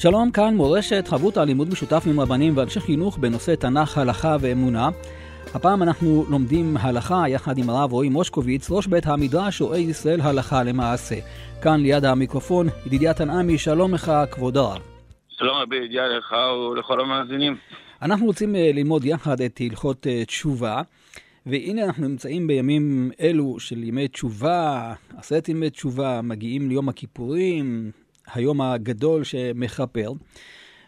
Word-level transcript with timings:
שלום, 0.00 0.30
כאן 0.30 0.54
מורשת, 0.54 1.08
חברות 1.08 1.36
הלימוד 1.36 1.68
משותף 1.68 2.02
עם 2.06 2.20
רבנים 2.20 2.56
ואנשי 2.56 2.80
חינוך 2.80 3.18
בנושא 3.18 3.54
תנ"ך, 3.54 3.98
הלכה 3.98 4.36
ואמונה. 4.40 4.88
הפעם 5.54 5.82
אנחנו 5.82 6.24
לומדים 6.30 6.76
הלכה 6.76 7.24
יחד 7.28 7.58
עם 7.58 7.70
הרב 7.70 7.92
רועי 7.92 8.08
מושקוביץ, 8.08 8.70
ראש 8.70 8.86
בית 8.86 9.06
המדרש 9.06 9.60
רואה 9.60 9.78
ישראל 9.78 10.20
הלכה 10.20 10.62
למעשה. 10.62 11.14
כאן 11.62 11.80
ליד 11.80 12.04
המיקרופון, 12.04 12.66
ידידיה 12.86 13.14
תנעמי, 13.14 13.58
שלום 13.58 13.94
לך, 13.94 14.12
כבוד 14.30 14.56
הרב. 14.56 14.82
שלום 15.28 15.56
רבי 15.56 15.76
ידידיה 15.76 16.08
לך 16.08 16.34
ולכל 16.72 17.00
המאזינים. 17.00 17.56
אנחנו 18.02 18.26
רוצים 18.26 18.56
אה, 18.56 18.70
ללמוד 18.74 19.04
יחד 19.04 19.40
את 19.40 19.60
הלכות 19.60 20.06
אה, 20.06 20.24
תשובה. 20.24 20.82
והנה 21.46 21.84
אנחנו 21.84 22.08
נמצאים 22.08 22.46
בימים 22.46 23.10
אלו 23.20 23.60
של 23.60 23.84
ימי 23.84 24.08
תשובה, 24.08 24.92
עשרת 25.16 25.48
ימי 25.48 25.70
תשובה, 25.70 26.20
מגיעים 26.22 26.68
ליום 26.68 26.88
הכיפורים, 26.88 27.90
היום 28.34 28.60
הגדול 28.60 29.24
שמכפר. 29.24 30.12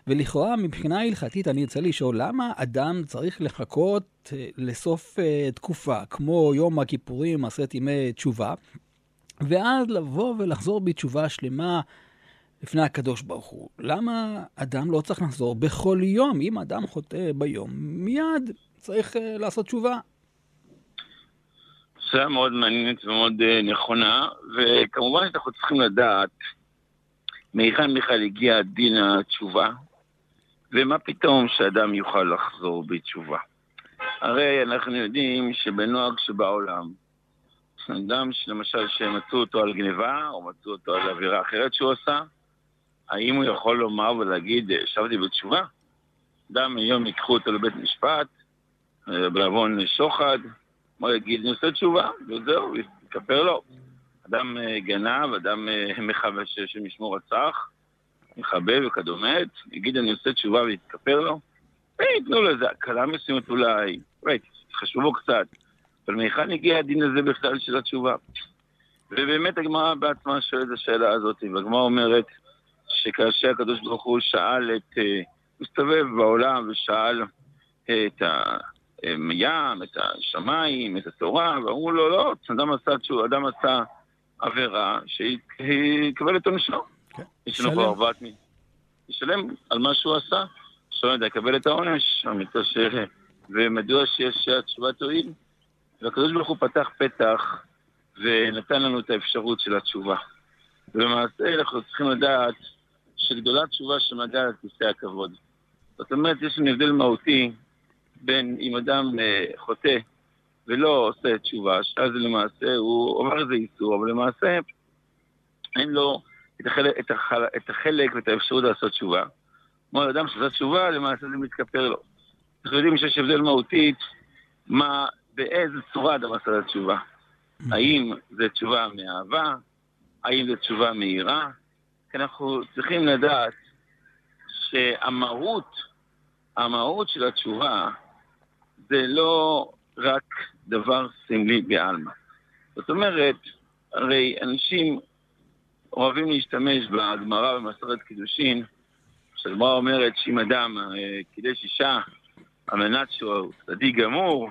ולכאורה, 0.07 0.57
מבחינה 0.57 1.03
הלכתית, 1.03 1.49
אני 1.49 1.65
רוצה 1.65 1.81
לשאול, 1.81 2.17
למה 2.23 2.53
אדם 2.57 3.03
צריך 3.07 3.41
לחכות 3.41 4.33
אה, 4.33 4.49
לסוף 4.57 5.19
uh, 5.19 5.53
תקופה, 5.55 6.07
כמו 6.11 6.53
יום 6.55 6.79
הכיפורים, 6.79 7.45
עשרת 7.45 7.75
ימי 7.75 8.13
תשובה, 8.13 8.55
ואז 9.41 9.89
לבוא 9.89 10.35
ולחזור 10.39 10.81
בתשובה 10.81 11.29
שלמה 11.29 11.81
לפני 12.63 12.83
הקדוש 12.83 13.23
ברוך 13.23 13.47
הוא? 13.47 13.69
למה 13.79 14.43
אדם 14.57 14.91
לא 14.91 15.01
צריך 15.01 15.23
לחזור 15.23 15.55
בכל 15.55 16.01
יום? 16.03 16.41
אם 16.41 16.59
אדם 16.59 16.87
חוטא 16.87 17.33
ביום, 17.35 17.71
מיד 17.75 18.51
צריך 18.77 19.17
uh, 19.17 19.19
לעשות 19.39 19.67
תשובה. 19.67 19.99
שאלה 22.11 22.29
מאוד 22.29 22.53
מעניינת 22.53 23.05
ומאוד 23.05 23.33
נכונה, 23.73 24.29
וכמובן 24.57 25.21
שאנחנו 25.33 25.53
צריכים 25.53 25.81
לדעת 25.81 26.31
מהיכן 27.55 27.95
בכלל 27.95 28.23
הגיע 28.23 28.63
דין 28.63 28.97
התשובה, 28.97 29.71
ומה 30.73 30.99
פתאום 30.99 31.49
שאדם 31.49 31.95
יוכל 31.95 32.23
לחזור 32.23 32.85
בתשובה. 32.87 33.39
הרי 34.21 34.63
אנחנו 34.63 34.97
יודעים 34.97 35.55
שבנוהג 35.55 36.15
שבעולם, 36.19 36.93
אדם 37.91 38.33
שלמשל 38.33 38.89
שמצאו 38.89 39.39
אותו 39.39 39.61
על 39.61 39.73
גניבה, 39.73 40.29
או 40.29 40.43
מצאו 40.43 40.73
אותו 40.73 40.95
על 40.95 41.09
עבירה 41.09 41.41
אחרת 41.41 41.75
שהוא 41.75 41.93
עשה, 41.93 42.21
האם 43.11 43.35
הוא 43.35 43.45
יכול 43.45 43.79
לומר 43.79 44.15
ולהגיד, 44.17 44.71
שבתי 44.87 45.19
בתשובה? 45.19 45.63
אדם 46.53 46.77
היום 46.77 47.07
ייקחו 47.07 47.33
אותו 47.33 47.53
לבית 47.53 47.77
משפט, 47.77 48.27
בעוון 49.07 49.87
שוחד, 49.87 50.39
הוא 50.99 51.11
יגיד, 51.11 51.41
אני 51.41 51.51
עושה 51.51 51.73
תשובה, 51.73 52.11
וזהו, 52.29 52.75
יכפר 53.11 53.43
לו. 53.43 53.63
אדם 54.31 54.59
אה, 54.59 54.81
גנב, 54.81 55.35
אדם 55.35 55.69
אה, 55.69 56.03
מחבר 56.09 56.43
שמשמור 56.45 57.17
רצח, 57.17 57.71
מחבל 58.37 58.87
וכדומה, 58.87 59.35
יגיד 59.73 59.97
אני 59.97 60.11
עושה 60.11 60.33
תשובה 60.33 60.63
ויתכפר 60.63 61.21
לו, 61.21 61.41
וייתנו 61.99 62.43
לו 62.43 62.51
איזה 62.51 62.71
הקלה 62.71 63.07
מסוימת 63.07 63.49
אולי, 63.49 63.99
חשבו 64.75 65.03
בו 65.03 65.13
קצת, 65.13 65.47
אבל 66.07 66.17
מהיכן 66.17 66.51
הגיע 66.51 66.79
הדין 66.79 67.03
הזה 67.03 67.23
בכלל 67.23 67.59
של 67.59 67.77
התשובה? 67.77 68.15
ובאמת 69.11 69.59
הגמרא 69.59 69.95
בעצמה 69.95 70.41
שואלת 70.41 70.67
את 70.69 70.73
השאלה 70.73 71.11
הזאת, 71.11 71.37
והגמרא 71.55 71.81
אומרת 71.81 72.27
שכאשר 72.89 73.51
הקדוש 73.51 73.81
ברוך 73.81 74.03
הוא 74.03 74.21
שאל 74.21 74.77
את, 74.77 74.99
אה, 74.99 75.21
הסתובב 75.61 76.07
בעולם 76.17 76.69
ושאל 76.71 77.23
את 77.85 78.23
הים, 79.03 79.83
את 79.83 79.97
השמיים, 79.97 80.97
את 80.97 81.07
התורה, 81.07 81.59
ואמרו 81.65 81.91
לו, 81.91 82.09
לא, 82.09 82.35
אדם 82.51 82.73
עשה, 82.73 82.93
אדם 83.25 83.47
עשה 83.47 83.83
עבירה 84.41 85.01
שיקבל 85.07 86.37
את 86.37 86.47
עונשו. 86.47 86.85
כן. 87.11 87.23
יש 87.47 87.61
לנו 87.61 87.75
פה 87.75 87.85
ארבעת 87.85 88.23
מין. 88.23 88.35
ישלם 89.09 89.49
על 89.71 89.79
מה 89.79 89.95
שהוא 89.95 90.17
עשה, 90.17 90.45
שלא 90.91 91.11
יודע, 91.11 91.27
יקבל 91.27 91.57
את 91.57 91.67
העונש, 91.67 92.03
ש... 92.63 92.79
ומדוע 93.51 94.07
שיש 94.07 94.49
התשובה 94.49 94.93
תועיל? 94.93 95.33
והקדוש 96.03 96.33
ברוך 96.33 96.49
הוא 96.49 96.57
פתח 96.61 96.89
פתח 96.99 97.63
ונתן 98.17 98.83
לנו 98.83 99.01
את 99.01 99.11
האפשרות 99.11 99.61
של 99.61 99.77
התשובה. 99.77 100.17
ולמעשה 100.95 101.55
אנחנו 101.59 101.83
צריכים 101.83 102.11
לדעת 102.11 102.55
שגדולה 103.17 103.67
תשובה 103.67 104.01
שמגיעה 104.01 104.45
לכיסא 104.47 104.85
הכבוד. 104.85 105.33
זאת 105.99 106.13
אומרת, 106.13 106.43
יש 106.43 106.59
לנו 106.59 106.71
הבדל 106.71 106.93
מהותי 106.93 107.53
בין 108.21 108.57
אם 108.61 108.77
אדם 108.77 109.19
אה, 109.19 109.45
חוטא 109.57 109.99
ולא 110.71 110.89
עושה 110.89 111.39
תשובה, 111.39 111.83
שאז 111.83 112.11
למעשה 112.15 112.77
הוא 112.77 113.17
אומר 113.17 113.43
איזה 113.43 113.55
איסור, 113.55 113.97
אבל 113.97 114.11
למעשה 114.11 114.59
אין 115.77 115.91
לו 115.91 116.23
את 116.61 116.67
החלק, 116.67 116.99
את, 117.01 117.11
החל, 117.11 117.45
את 117.57 117.71
החלק 117.71 118.15
ואת 118.15 118.29
האפשרות 118.29 118.65
לעשות 118.65 118.93
תשובה. 118.93 119.25
כמו 119.91 120.11
אדם 120.11 120.29
שעושה 120.29 120.51
תשובה, 120.51 120.91
למעשה 120.91 121.21
זה 121.21 121.37
מתכפר 121.37 121.89
לו. 121.89 121.97
אנחנו 122.65 122.79
יודעים 122.79 122.97
שיש 122.99 123.19
הבדל 123.19 123.41
מהותית 123.41 123.99
מה, 124.67 125.07
באיזה 125.35 125.79
צורה 125.93 126.17
אדם 126.17 126.33
עשה 126.33 126.59
את 126.59 126.65
התשובה. 126.65 126.99
האם 127.73 128.13
זה 128.31 128.49
תשובה 128.49 128.89
מאהבה? 128.95 129.55
האם 130.25 130.47
זה 130.47 130.57
תשובה 130.57 130.93
מהירה? 130.93 131.51
כי 132.11 132.17
אנחנו 132.17 132.61
צריכים 132.75 133.07
לדעת 133.07 133.55
שהמהות, 134.49 135.71
המהות 136.57 137.09
של 137.09 137.25
התשובה 137.25 137.91
זה 138.89 139.07
לא 139.07 139.71
רק 139.99 140.25
דבר 140.69 141.07
סמלי 141.29 141.63
בעלמא. 141.63 142.11
זאת 142.77 142.91
אומרת, 142.91 143.37
הרי 143.95 144.37
אנשים 144.43 145.01
אוהבים 145.93 146.31
להשתמש 146.31 146.87
בגמרא 146.87 147.59
במסורת 147.59 148.03
קידושין, 148.03 148.65
שהגמרא 149.37 149.73
אומרת 149.73 150.13
שאם 150.17 150.39
אדם 150.39 150.79
אה, 150.79 151.21
קידש 151.35 151.65
אישה 151.65 151.99
על 152.67 152.79
מנת 152.79 153.11
שהוא 153.11 153.53
צדיק 153.67 153.97
גמור, 153.97 154.49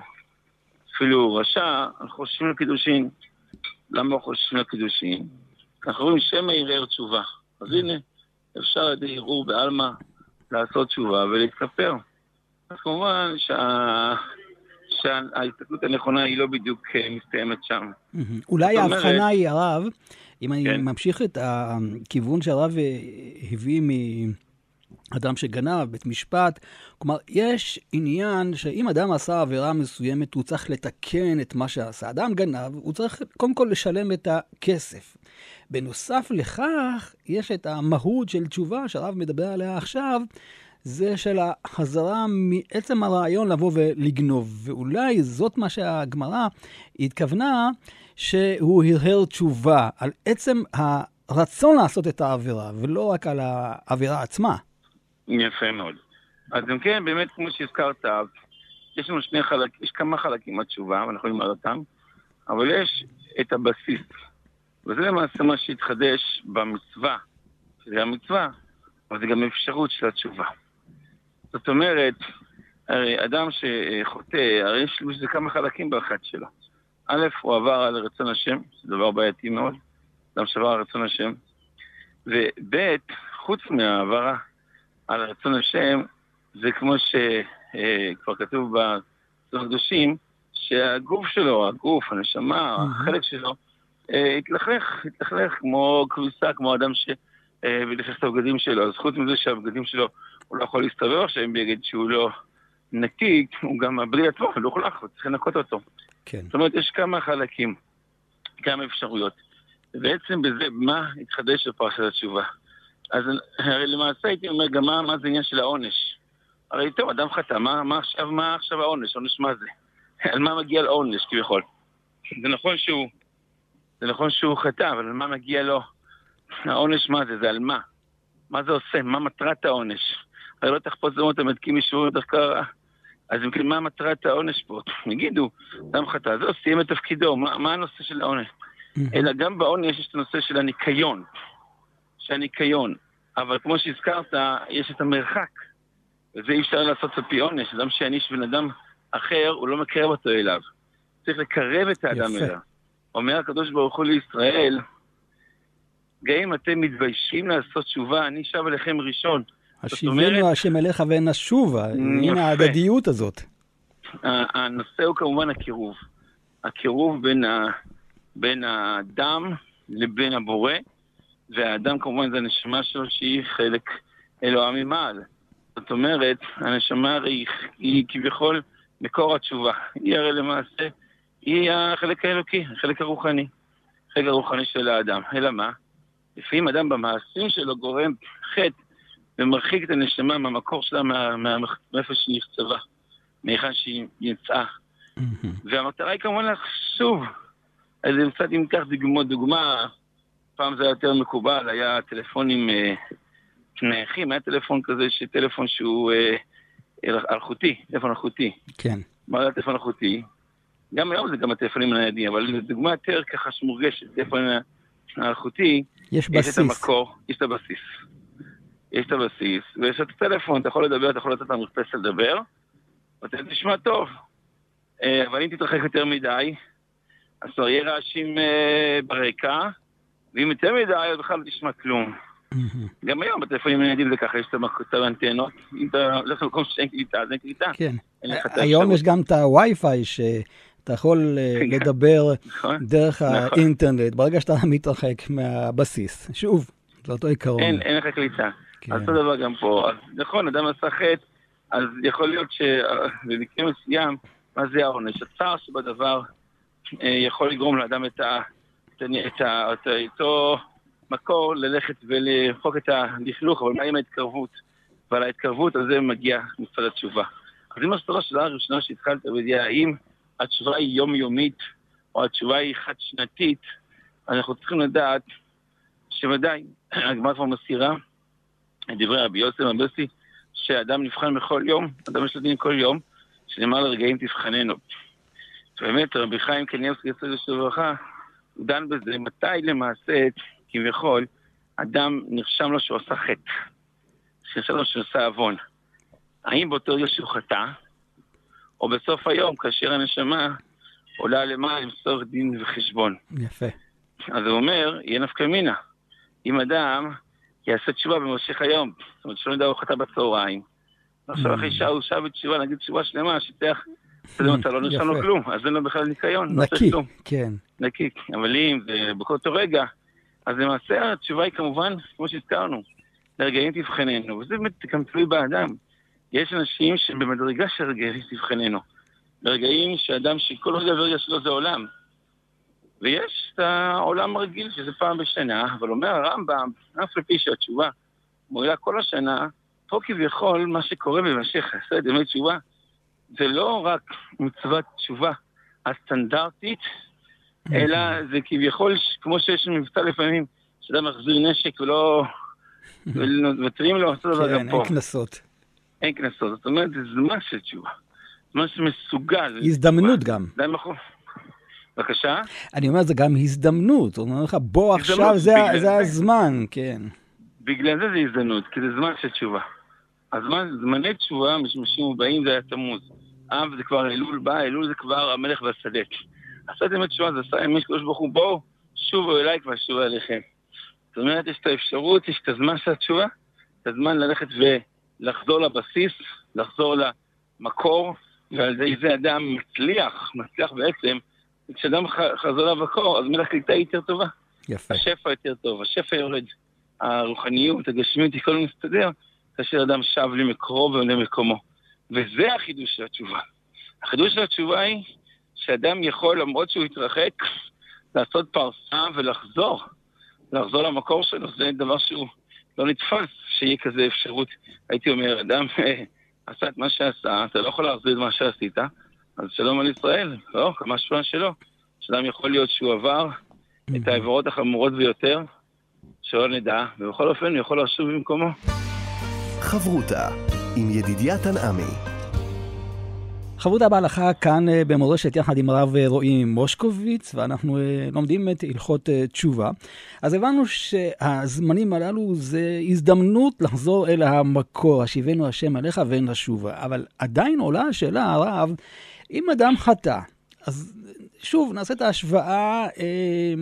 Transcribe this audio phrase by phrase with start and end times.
[0.96, 3.08] אפילו רשע, חושבים לקידושין.
[3.90, 5.28] למה חושבים לקידושין?
[5.86, 7.22] אנחנו רואים שמא ערער תשובה.
[7.60, 7.92] אז הנה,
[8.58, 9.88] אפשר על ידי ערעור בעלמא
[10.52, 11.94] לעשות תשובה ולהתכפר.
[12.70, 14.14] אז כמובן שה...
[15.02, 17.90] שההסתכלות הנכונה היא לא בדיוק אה, מסתיימת שם.
[18.48, 19.84] אולי ההבחנה היא, הרב,
[20.42, 20.80] אם אני כן.
[20.80, 22.98] ממשיך את הכיוון שהרב אה,
[23.52, 23.82] הביא
[25.12, 26.60] מאדם שגנב, בית משפט,
[26.98, 32.10] כלומר, יש עניין שאם אדם עשה עבירה מסוימת, הוא צריך לתקן את מה שעשה.
[32.10, 35.16] אדם גנב, הוא צריך קודם כל לשלם את הכסף.
[35.70, 40.20] בנוסף לכך, יש את המהות של תשובה שהרב מדבר עליה עכשיו,
[40.82, 44.68] זה של החזרה מעצם הרעיון לבוא ולגנוב.
[44.68, 46.46] ואולי זאת מה שהגמרא
[47.00, 47.70] התכוונה,
[48.16, 54.56] שהוא הרהר תשובה על עצם הרצון לעשות את העבירה, ולא רק על העבירה עצמה.
[55.28, 55.94] יפה מאוד.
[56.52, 58.04] אז אם כן, באמת, כמו שהזכרת,
[58.96, 61.78] יש לנו שני חלקים, יש כמה חלקים בתשובה, ואנחנו לומר אותם,
[62.48, 63.04] אבל יש
[63.40, 64.06] את הבסיס.
[64.86, 67.16] וזה למעשה מה שהתחדש במצווה,
[67.84, 68.48] שזה המצווה,
[69.10, 70.44] אבל זה גם אפשרות של התשובה.
[71.52, 72.14] זאת אומרת,
[72.88, 76.46] הרי אדם שחוטא, הרי יש לזה כמה חלקים באחת שלו.
[77.06, 79.74] א', הוא עבר על רצון השם, זה דבר בעייתי מאוד,
[80.36, 81.32] אדם שעבר על רצון השם.
[82.26, 82.76] וב',
[83.36, 84.36] חוץ מהעברה
[85.08, 86.02] על רצון השם,
[86.54, 90.16] זה כמו שכבר כתוב בסוף הקדושים,
[90.52, 93.54] שהגוף שלו, הגוף, הנשמה, החלק שלו,
[94.38, 97.10] התלכלך, התלכלך כמו כביסה, כמו אדם ש...
[97.64, 98.88] ולכלך את הבגדים שלו.
[98.88, 100.08] אז חוץ מזה שהבגדים שלו,
[100.48, 102.30] הוא לא יכול להסתובב עכשיו עם בגד שהוא לא
[102.92, 105.80] נקי, הוא גם הבגד עצמו מלוכלך, וצריך לנקות אותו.
[106.26, 106.42] כן.
[106.42, 107.74] זאת אומרת, יש כמה חלקים,
[108.62, 109.32] כמה אפשרויות.
[109.94, 112.42] ובעצם בזה, מה התחדש בפרשת התשובה?
[113.12, 113.24] אז
[113.58, 116.16] הרי למעשה הייתי אומר גם מה, מה זה עניין של העונש.
[116.70, 119.16] הרי טוב, אדם חטא, מה, מה, עכשיו, מה עכשיו העונש?
[119.16, 119.66] עונש מה זה?
[120.32, 121.62] על מה מגיע לעונש כביכול?
[122.42, 123.08] זה נכון שהוא,
[124.00, 125.80] זה נכון שהוא חטא, אבל על מה מגיע לו?
[126.64, 127.38] העונש מה זה?
[127.38, 127.78] זה על מה?
[128.50, 129.02] מה זה עושה?
[129.02, 130.00] מה מטרת העונש?
[130.62, 132.62] הרי לא תחפוץ זמות המתקים משבורים ותחקר
[133.30, 134.80] אז אם כן, מה מטרת העונש פה?
[135.06, 135.50] יגידו,
[135.90, 138.48] אדם חטא, זהו, סיים את תפקידו, מה, מה הנושא של העונש?
[139.14, 141.24] אלא גם בעונש יש את הנושא של הניקיון.
[142.18, 142.94] של הניקיון.
[143.36, 144.34] אבל כמו שהזכרת,
[144.68, 145.50] יש את המרחק.
[146.36, 147.74] וזה אי אפשר לעשות על פי עונש.
[147.74, 148.68] אדם שיעניש בן אדם
[149.10, 150.60] אחר, הוא לא מקרב אותו אליו.
[151.24, 152.58] צריך לקרב את האדם אליו.
[153.14, 154.78] אומר הקדוש ברוך הוא לישראל,
[156.24, 159.42] גם אם אתם מתביישים לעשות תשובה, אני שב אליכם ראשון.
[159.82, 163.42] השיבנו השם אליך ונשובה, הנה ההדדיות הזאת.
[164.22, 165.94] הנושא הוא כמובן הקירוב.
[166.64, 167.66] הקירוב בין, ה,
[168.36, 169.52] בין האדם
[169.88, 170.72] לבין הבורא,
[171.50, 173.90] והאדם כמובן זה הנשמה שלו שהיא חלק
[174.44, 175.22] אלוהה ממעל.
[175.76, 177.44] זאת אומרת, הנשמה הרי
[177.78, 178.62] היא כביכול
[179.00, 179.72] מקור התשובה.
[179.94, 180.88] היא הרי למעשה,
[181.42, 183.46] היא החלק האלוקי, החלק הרוחני.
[184.10, 185.22] החלק הרוחני של האדם.
[185.34, 185.70] אלא מה?
[186.36, 188.12] לפעמים אדם במעשים שלו גורם
[188.54, 188.82] חטא
[189.38, 191.02] ומרחיק את הנשמה מהמקור שלה,
[191.92, 192.78] מאיפה שהיא נכתבה,
[193.44, 194.64] מהיכן שהיא יצאה.
[195.64, 196.52] והמטרה היא כמובן
[196.96, 197.22] שוב,
[198.04, 199.86] אז קצת אם ניקח דוגמה, דוגמה,
[200.56, 202.94] פעם זה היה יותר מקובל, היה טלפונים אה,
[203.82, 206.36] נייחים, היה טלפון כזה, טלפון שהוא אה,
[207.30, 208.52] אלחוטי, טלפון אלחוטי.
[208.78, 208.98] כן.
[209.28, 210.22] מה זה טלפון אלחוטי?
[210.94, 214.42] גם היום זה גם הטלפונים הניידים, אבל זו דוגמה יותר ככה שמורגשת, טלפון
[215.16, 216.48] האלחוטי, יש בסיס.
[216.48, 217.78] יש את המקור, יש את הבסיס.
[218.92, 222.38] יש את הבסיס, ויש את הטלפון, אתה יכול לדבר, אתה יכול לתת למרפסת לדבר,
[223.22, 224.08] ואתה תשמע טוב.
[225.02, 226.54] אה, אבל אם תתרחק יותר מדי,
[227.42, 229.68] אז כבר יהיה רעשים אה, ברקע,
[230.34, 232.14] ואם יותר מדי, אז בכלל לא תשמע כלום.
[233.04, 234.46] גם היום בטלפונים הניידים זה ככה, יש
[234.88, 237.70] את האנטנות, אם אתה הולך למקום שאין קליטה, אז אין קליטה.
[237.74, 237.96] כן.
[238.56, 240.04] היום יש גם את הווי-פיי
[240.80, 241.76] שאתה יכול אה, כן.
[241.80, 242.86] לדבר נכון.
[242.86, 243.58] דרך נכון.
[243.58, 246.30] האינטרנט, ברגע שאתה מתרחק מהבסיס.
[246.34, 246.70] שוב,
[247.06, 247.62] זה אותו עיקרון.
[247.62, 248.50] אין לך קליטה.
[248.80, 248.92] כן.
[248.92, 249.90] אותו דבר גם פה.
[249.90, 251.24] אז נכון, אדם עשה חטא,
[251.70, 254.16] אז יכול להיות שבמקרה מסוים,
[254.56, 255.22] מה זה העונש?
[255.22, 256.22] הצער שבדבר
[257.02, 258.40] אה, יכול לגרום לאדם את, ה,
[258.96, 260.58] את, את, ה, את אותו
[261.10, 264.50] מקור ללכת ולמחוק את הלכלוך, אבל מה עם ההתקרבות?
[265.10, 267.24] ועל ההתקרבות הזה מגיע מצד התשובה.
[267.76, 269.94] אז אם השאלה הראשונה שהתחלת בדיעה, האם
[270.40, 271.58] התשובה היא יומיומית
[272.14, 273.60] או התשובה היא חד-שנתית,
[274.28, 275.22] אנחנו צריכים לדעת
[276.10, 277.94] שוודאי, הגמרא כבר מסירה
[278.88, 280.06] דברי רבי יוסף מבסי,
[280.54, 283.00] שאדם נבחן בכל יום, אדם יש לו דין כל יום,
[283.46, 284.74] שנאמר לרגעים תבחננו.
[285.80, 287.94] באמת, רבי חיים קניאבסקי יסוד לשם וברכה,
[288.54, 290.28] הוא דן בזה, מתי למעשה,
[290.68, 291.26] כביכול,
[291.76, 293.50] אדם נרשם לו שהוא עשה חטא,
[294.52, 295.56] שנרשם לו שהוא עשה עוון.
[296.44, 297.64] האם באותו רגע שהוא חטא,
[298.80, 300.54] או בסוף היום, כאשר הנשמה
[301.18, 303.14] עולה למעלה למסור דין וחשבון.
[303.38, 303.66] יפה.
[304.32, 305.74] אז הוא אומר, יהיה נפקא מינה.
[306.46, 307.12] אם אדם
[307.66, 308.92] יעשה תשובה במשך היום.
[309.16, 310.62] זאת אומרת, שלא נדע הוא חטא בצהריים.
[311.28, 313.84] עכשיו אחרי שעה הוא שב בתשובה, נגיד תשובה שלמה, שיתח,
[314.34, 316.56] אתה לא נרשם לו כלום, אז אין לו בכלל ניקיון.
[316.56, 316.90] לא נקי,
[317.24, 317.52] כן.
[317.80, 319.84] נקי, אבל אם זה בכל אותו רגע,
[320.46, 322.82] אז למעשה התשובה היא כמובן, כמו שהזכרנו,
[323.38, 325.68] לרגעים תבחננו, וזה באמת גם תלוי באדם.
[326.32, 328.80] יש אנשים שבמדרגה של רגעים תבחננו.
[329.42, 331.86] ברגעים שאדם שכל רגע ורגע שלו זה עולם.
[333.02, 336.70] ויש את העולם הרגיל, שזה פעם בשנה, אבל אומר הרמב"ם,
[337.04, 337.88] אף על פי שהתשובה
[338.50, 339.46] מועילה כל השנה,
[339.88, 342.58] פה כביכול מה שקורה במשך חסד ימי תשובה,
[343.38, 344.02] זה לא רק
[344.40, 345.32] מצוות תשובה
[345.86, 346.78] הסטנדרטית,
[347.72, 347.98] אלא
[348.30, 350.46] זה כביכול, כמו שיש מבצע לפעמים,
[350.80, 352.24] שאדם מחזיר נשק ולא...
[353.06, 354.70] ומוותרים לו, אותו דבר גם פה.
[354.70, 355.40] כן, אין קנסות.
[356.02, 357.90] אין קנסות, זאת אומרת, זה זמן של תשובה.
[358.52, 359.60] זמן שמסוגל.
[359.62, 360.46] הזדמנות גם.
[361.96, 362.40] בבקשה?
[362.74, 364.16] אני אומר, זה גם הזדמנות.
[364.16, 367.02] הוא אומר לך, בוא עכשיו, זה, הזמן, כן.
[367.60, 369.60] בגלל זה זה הזדמנות, כי זה זמן של תשובה.
[370.32, 373.00] הזמן, זמני תשובה, משמשים ובאים, זה היה תמוז.
[373.50, 376.00] אב זה כבר אלול בא, אלול זה כבר המלך והשדה.
[376.68, 378.60] עשה ימי תשובה, זה עשה ימי שקדוש ברוך הוא, בואו,
[378.94, 380.40] שובו אליי כבר שובו אליכם.
[381.08, 383.26] זאת אומרת, יש את האפשרות, יש את הזמן של התשובה,
[383.82, 384.46] את הזמן ללכת
[385.20, 386.12] לחזור לבסיס,
[386.54, 386.94] לחזור
[387.60, 388.14] למקור,
[388.50, 391.18] ועל זה זה אדם מצליח, מצליח בעצם,
[391.74, 394.26] כשאדם חזר למקור, אז מלך קליטה היא יותר טובה.
[394.68, 394.94] יפה.
[394.94, 396.44] השפע יותר טוב, השפע יורד.
[397.00, 399.10] הרוחניות, הגשמיות, הכל מסתדר,
[399.56, 401.60] כאשר אדם שב למקורו ולמקומו.
[402.10, 403.38] וזה החידוש של התשובה.
[404.02, 405.02] החידוש של התשובה היא
[405.54, 407.32] שאדם יכול, למרות שהוא התרחק,
[408.14, 409.84] לעשות פרסה ולחזור.
[410.52, 412.26] לחזור למקור שלו, זה דבר שהוא
[412.80, 414.48] לא נתפס, שיהיה כזה אפשרות.
[414.90, 415.66] הייתי אומר, אדם
[416.46, 418.78] עשה את מה שעשה, אתה לא יכול להחזיר את מה שעשית,
[419.38, 421.54] אז שלום על ישראל, לא, כמה שפעה שלו.
[422.00, 423.28] שאדם יכול להיות שהוא עבר
[423.96, 425.42] את העבירות החמורות ביותר,
[426.22, 428.48] שלא נדע, ובכל אופן הוא יכול לשוב במקומו.
[429.60, 430.28] חברותה
[430.76, 432.19] עם ידידיה תנעמי.
[433.60, 438.64] חברותה בהלכה כאן אה, במורשת יחד עם הרב אה, רועי מושקוביץ, ואנחנו אה, לומדים את
[438.68, 439.70] הלכות תשובה.
[440.22, 446.72] אז הבנו שהזמנים הללו זה הזדמנות לחזור אל המקור, השיבנו השם עליך ונשובה.
[446.76, 448.70] אבל עדיין עולה השאלה, הרב,
[449.30, 450.18] אם אדם חטא,
[450.66, 450.92] אז
[451.42, 453.54] שוב, נעשה את ההשוואה אה,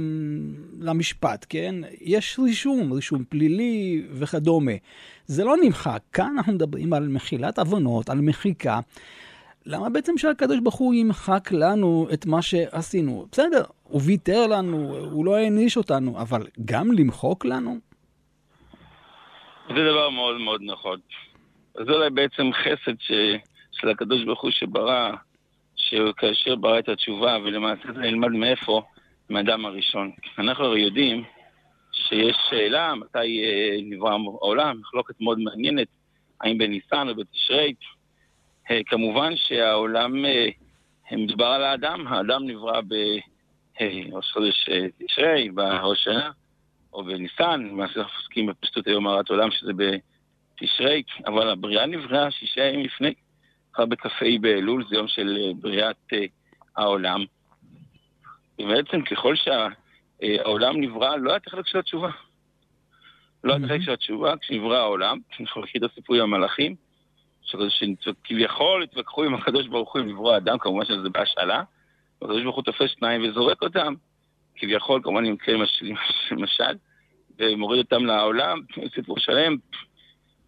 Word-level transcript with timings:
למשפט, 0.80 1.46
כן? 1.48 1.74
יש 2.00 2.38
רישום, 2.38 2.92
רישום 2.92 3.24
פלילי 3.28 4.02
וכדומה. 4.12 4.72
זה 5.26 5.44
לא 5.44 5.56
נמחק. 5.62 6.00
כאן 6.12 6.34
אנחנו 6.36 6.52
מדברים 6.52 6.92
על 6.92 7.08
מחילת 7.08 7.58
עוונות, 7.58 8.10
על 8.10 8.20
מחיקה. 8.20 8.80
למה 9.70 9.88
בעצם 9.90 10.18
שהקדוש 10.18 10.58
ברוך 10.62 10.74
הוא 10.74 10.94
ימחק 10.94 11.52
לנו 11.52 12.08
את 12.14 12.26
מה 12.26 12.42
שעשינו? 12.42 13.26
בסדר, 13.32 13.62
הוא 13.82 14.00
ויתר 14.06 14.46
לנו, 14.46 14.96
הוא 14.96 15.24
לא 15.24 15.36
העניש 15.36 15.76
אותנו, 15.76 16.20
אבל 16.20 16.46
גם 16.64 16.92
למחוק 16.92 17.44
לנו? 17.44 17.78
זה 19.68 19.84
דבר 19.90 20.10
מאוד 20.10 20.40
מאוד 20.40 20.60
נכון. 20.64 20.98
זה 21.74 21.92
אולי 21.92 22.10
בעצם 22.10 22.50
חסד 22.52 23.00
ש... 23.00 23.12
של 23.72 23.88
הקדוש 23.88 24.24
ברוך 24.24 24.42
הוא 24.42 24.50
שברא 24.50 25.10
שכאשר 25.76 26.56
ברא 26.56 26.78
את 26.78 26.88
התשובה, 26.88 27.38
ולמעשה 27.44 27.92
זה 27.92 28.00
נלמד 28.00 28.28
מאיפה? 28.28 28.82
מהאדם 29.30 29.66
הראשון. 29.66 30.10
אנחנו 30.38 30.64
הרי 30.64 30.80
יודעים 30.80 31.24
שיש 31.92 32.36
שאלה 32.50 32.94
מתי 32.94 33.44
אה, 33.44 33.76
נברא 33.82 34.10
העולם, 34.10 34.80
מחלוקת 34.80 35.20
מאוד 35.20 35.38
מעניינת, 35.38 35.88
האם 36.40 36.58
בניסן 36.58 37.08
או 37.08 37.14
בתשרי. 37.14 37.74
אה, 38.70 38.80
כמובן 38.86 39.36
שהעולם, 39.36 40.24
אה, 40.24 40.48
מדובר 41.12 41.46
על 41.46 41.64
האדם, 41.64 42.06
האדם 42.06 42.46
נברא 42.46 42.80
בראש 42.80 44.32
חודש 44.32 44.68
תשרי, 44.98 45.50
בראש 45.50 46.04
שנה, 46.04 46.30
או 46.92 47.04
בניסן, 47.04 47.68
למעשה 47.70 48.00
אנחנו 48.00 48.18
עוסקים 48.18 48.46
בפשטות 48.46 48.86
היום 48.86 49.06
הרת 49.06 49.30
עולם 49.30 49.50
שזה 49.50 49.72
בתשרי, 49.72 51.02
אבל 51.26 51.50
הבריאה 51.50 51.86
נבראה 51.86 52.30
שישה 52.30 52.60
ימים 52.60 52.84
לפני. 52.84 53.14
מחר 53.78 53.86
בכ"ה 53.86 54.26
באלול, 54.40 54.84
זה 54.88 54.96
יום 54.96 55.08
של 55.08 55.38
אה, 55.40 55.52
בריאת 55.60 55.96
אה, 56.12 56.24
העולם. 56.76 57.24
ובעצם 58.58 59.02
ככל 59.02 59.34
שהעולם 59.36 60.80
נברא, 60.80 61.16
לא 61.16 61.30
היה 61.30 61.36
את 61.36 61.46
החלק 61.46 61.66
של 61.66 61.78
התשובה. 61.78 62.10
לא 63.44 63.52
היה 63.52 63.58
את 63.58 63.64
החלק 63.64 63.82
של 63.82 63.92
התשובה 63.92 64.36
כשנברא 64.36 64.76
העולם, 64.76 65.18
אנחנו 65.40 65.62
את 65.76 65.82
הסיפור 65.82 66.16
עם 66.16 66.22
המלאכים, 66.22 66.74
שכביכול 68.00 68.82
התווכחו 68.82 69.24
עם 69.24 69.34
הקדוש 69.34 69.66
ברוך 69.66 69.92
הוא 69.92 70.02
עם 70.02 70.08
לברוא 70.08 70.36
אדם, 70.36 70.58
כמובן 70.58 70.84
שזה 70.84 71.08
בהשאלה, 71.08 71.62
והקדוש 72.22 72.42
ברוך 72.42 72.56
הוא 72.56 72.64
תופס 72.64 72.90
שניים 72.90 73.22
וזורק 73.24 73.62
אותם, 73.62 73.94
כביכול, 74.56 75.00
כמובן 75.02 75.24
עם 75.24 75.32
מקרה 75.32 75.56
משל, 76.36 76.76
ומוריד 77.38 77.78
אותם 77.78 78.04
לעולם, 78.04 78.60
סיפור 78.94 79.18
שלם, 79.18 79.56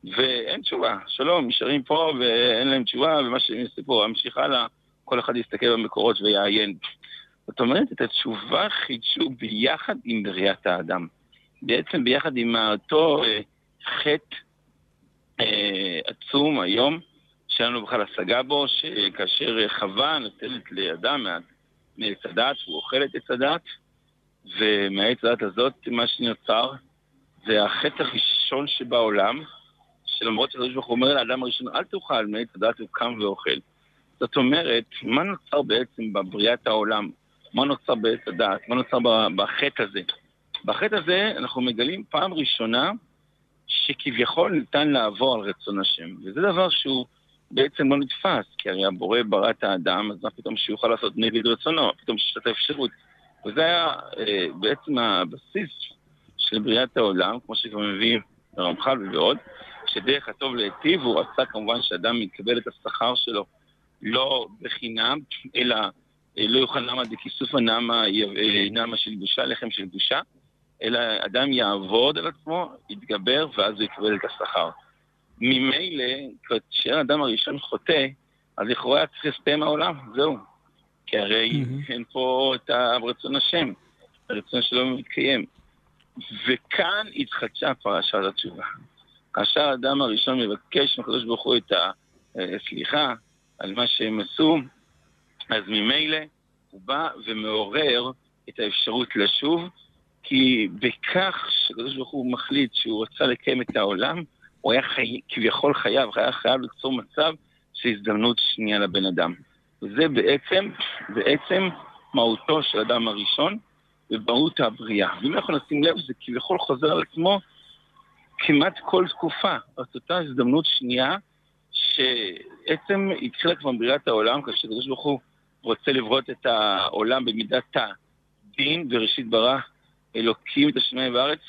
ואין 0.05 0.61
תשובה. 0.61 0.99
שלום, 1.07 1.47
נשארים 1.47 1.83
פה 1.83 2.13
ואין 2.21 2.69
להם 2.69 2.85
תשובה, 2.85 3.21
ומה 3.25 3.41
שהם 3.41 3.67
סיפור 3.75 4.07
ממשיך 4.07 4.39
הלאה, 4.39 4.67
כל 5.05 5.21
אחד 5.21 5.37
יסתכל 5.37 5.73
במקורות 5.73 6.21
ויעיין. 6.21 6.75
זאת 7.47 7.61
אומרת, 7.61 7.93
את 7.93 8.01
התשובה 8.01 8.69
חידשו 8.71 9.31
ביחד 9.31 9.97
עם 10.05 10.23
בריאת 10.23 10.67
האדם. 10.67 11.07
בעצם 11.63 12.05
ביחד 12.05 12.37
עם 12.37 12.57
אותו 12.57 13.25
אה, 13.25 13.41
חטא 13.85 14.37
עצום 16.05 16.61
היום, 16.61 17.01
שאין 17.49 17.69
לנו 17.69 17.87
בכלל 17.87 18.03
השגה 18.03 18.43
בו, 18.43 18.67
שכאשר 18.69 19.69
חווה 19.69 20.19
נוטלת 20.19 20.73
לאדם 20.73 21.27
מעץ 21.99 22.19
הדת, 22.25 22.57
הוא 22.67 22.77
אוכל 22.77 23.05
את 23.05 23.15
עץ 23.15 23.31
הדת, 23.31 23.63
ומהעץ 24.59 25.25
הדת 25.25 25.43
הזאת 25.43 25.75
מה 25.87 26.07
שנוצר 26.07 26.73
זה 27.47 27.65
החטא 27.65 28.03
הראשון 28.03 28.67
שבעולם, 28.67 29.43
שלמרות 30.07 30.51
שהקדוש 30.51 30.73
ברוך 30.73 30.87
הוא 30.87 30.95
אומר 30.95 31.15
לאדם 31.15 31.43
הראשון, 31.43 31.69
אל 31.69 31.85
תאכל 31.85 32.27
מעץ 32.27 32.49
הדת, 32.57 32.81
הוא 32.81 32.89
קם 32.93 33.15
ואוכל. 33.21 33.57
זאת 34.21 34.37
אומרת, 34.37 34.85
מה 35.03 35.23
נוצר 35.23 35.63
בעצם 35.63 36.13
בבריאת 36.13 36.67
העולם? 36.67 37.11
מה 37.55 37.65
נוצר 37.65 37.95
בעץ 37.95 38.21
הדת? 38.27 38.69
מה 38.69 38.77
נוצר 38.77 38.99
בחטא 39.37 39.83
הזה? 39.83 40.01
בחטא 40.65 40.95
הזה 40.95 41.33
אנחנו 41.37 41.61
מגלים 41.61 42.05
פעם 42.11 42.35
ראשונה 42.35 42.93
שכביכול 43.71 44.53
ניתן 44.53 44.89
לעבור 44.89 45.35
על 45.35 45.41
רצון 45.41 45.81
השם. 45.81 46.09
וזה 46.25 46.41
דבר 46.41 46.69
שהוא 46.71 47.07
בעצם 47.51 47.91
לא 47.91 47.99
נתפס, 47.99 48.47
כי 48.59 48.71
הרי 48.71 48.87
הבורא 48.87 49.19
ברא 49.29 49.51
את 49.51 49.65
האדם, 49.65 50.11
אז 50.13 50.25
מה 50.25 50.31
פתאום 50.31 50.57
שהוא 50.57 50.75
יוכל 50.75 50.89
לעשות 50.89 51.13
נגד 51.17 51.47
רצונו? 51.47 51.91
פתאום 52.03 52.19
שיש 52.19 52.37
את 52.43 52.47
האפשרות. 52.47 52.91
וזה 53.47 53.61
היה 53.61 53.87
אה, 54.19 54.47
בעצם 54.61 54.99
הבסיס 54.99 55.71
של 56.39 56.59
בריאת 56.59 56.97
העולם, 56.97 57.39
כמו 57.47 57.57
שכבר 57.57 57.81
מביא 57.81 58.19
הרמח"ל 58.57 59.09
ועוד, 59.13 59.37
שדרך 59.87 60.29
הטוב 60.29 60.55
להיטיב, 60.55 61.03
הוא 61.03 61.21
רצה 61.21 61.47
כמובן 61.47 61.83
שאדם 61.83 62.23
יקבל 62.23 62.59
את 62.59 62.67
השכר 62.67 63.15
שלו 63.15 63.45
לא 64.03 64.47
בחינם, 64.61 65.19
אלא 65.57 65.77
אה, 66.39 66.45
לא 66.49 66.59
יאכל 66.59 66.81
נמה 66.81 67.05
דכיסופא 67.05 67.57
נמה, 67.57 68.05
אה, 68.05 68.69
נמה 68.71 68.97
של 68.97 69.15
בושה, 69.19 69.45
לחם 69.45 69.71
של 69.71 69.85
בושה, 69.85 70.21
אלא 70.83 71.01
אדם 71.27 71.53
יעבוד 71.53 72.19
על 72.19 72.27
עצמו, 72.27 72.73
יתגבר, 72.91 73.49
ואז 73.57 73.75
הוא 73.75 73.83
יקבל 73.83 74.17
את 74.17 74.25
השכר. 74.25 74.71
ממילא, 75.41 76.05
כשהאדם 76.71 77.23
הראשון 77.23 77.59
חוטא, 77.59 78.07
אז 78.57 78.69
לכאורה 78.69 78.99
היה 78.99 79.07
צריך 79.07 79.25
להסתיים 79.25 79.63
העולם, 79.63 79.99
זהו. 80.15 80.37
כי 81.07 81.19
הרי 81.19 81.51
mm-hmm. 81.51 81.93
אין 81.93 82.05
פה 82.13 82.53
את 82.55 82.71
רצון 83.03 83.37
השם, 83.37 83.73
הרצון 84.31 84.63
שלו 84.63 84.87
מתקיים. 84.87 85.45
וכאן 86.47 87.07
התחדשה 87.17 87.75
פרשת 87.75 88.19
התשובה. 88.29 88.65
כאשר 89.35 89.61
האדם 89.61 90.03
הראשון 90.03 90.41
מבקש 90.41 90.99
מהקדוש 90.99 91.25
ברוך 91.25 91.43
הוא 91.43 91.57
את 91.57 91.73
הסליחה 92.35 93.15
על 93.59 93.75
מה 93.75 93.87
שהם 93.87 94.21
עשו, 94.21 94.59
אז 95.51 95.63
ממילא 95.67 96.19
הוא 96.71 96.81
בא 96.85 97.09
ומעורר 97.27 98.11
את 98.49 98.59
האפשרות 98.59 99.17
לשוב, 99.17 99.69
כי 100.23 100.69
בכך 100.79 101.49
שהקדוש 101.51 101.97
ברוך 101.97 102.11
הוא 102.11 102.33
מחליט 102.33 102.75
שהוא 102.75 103.03
רצה 103.03 103.25
לקיים 103.27 103.63
את 103.63 103.77
העולם, 103.77 104.23
הוא 104.61 104.73
היה 104.73 104.83
חי... 104.83 105.21
כביכול 105.29 105.75
חייב, 105.75 106.11
היה 106.17 106.33
חייב 106.33 106.61
ליצור 106.61 106.93
מצב 106.93 107.33
של 107.75 107.89
הזדמנות 107.89 108.39
שנייה 108.39 108.79
לבן 108.79 109.05
אדם. 109.05 109.35
וזה 109.83 110.09
בעצם, 110.09 110.71
בעצם 111.09 111.69
מהותו 112.15 112.63
של 112.63 112.79
האדם 112.79 113.09
הראשון 113.09 113.59
ומהות 114.11 114.61
הבריאה. 114.61 115.11
ואם 115.23 115.35
אנחנו 115.35 115.57
נשים 115.57 115.85
לב, 115.85 115.97
זה 116.07 116.13
כביכול 116.21 116.59
חוזר 116.59 116.93
על 116.93 117.03
עצמו 117.03 117.41
כמעט 118.39 118.75
כל 118.85 119.05
תקופה. 119.09 119.57
זאת 119.77 119.95
אותה 119.95 120.19
הזדמנות 120.19 120.67
שנייה, 120.67 121.17
שעצם 121.73 123.11
התחילה 123.23 123.55
כבר 123.55 123.73
בריאת 123.73 124.09
העולם, 124.09 124.43
כאשר 124.43 124.69
הקדוש 124.69 124.87
ברוך 124.87 125.05
הוא 125.05 125.21
רוצה 125.63 125.93
לברות 125.93 126.31
את 126.31 126.47
העולם 126.47 127.25
במידת 127.25 127.77
הדין, 127.77 128.89
וראשית 128.91 129.31
ברא 129.31 129.59
אלוקים 130.17 130.69
את 130.69 130.77
השמיים 130.77 131.15
והארץ, 131.15 131.41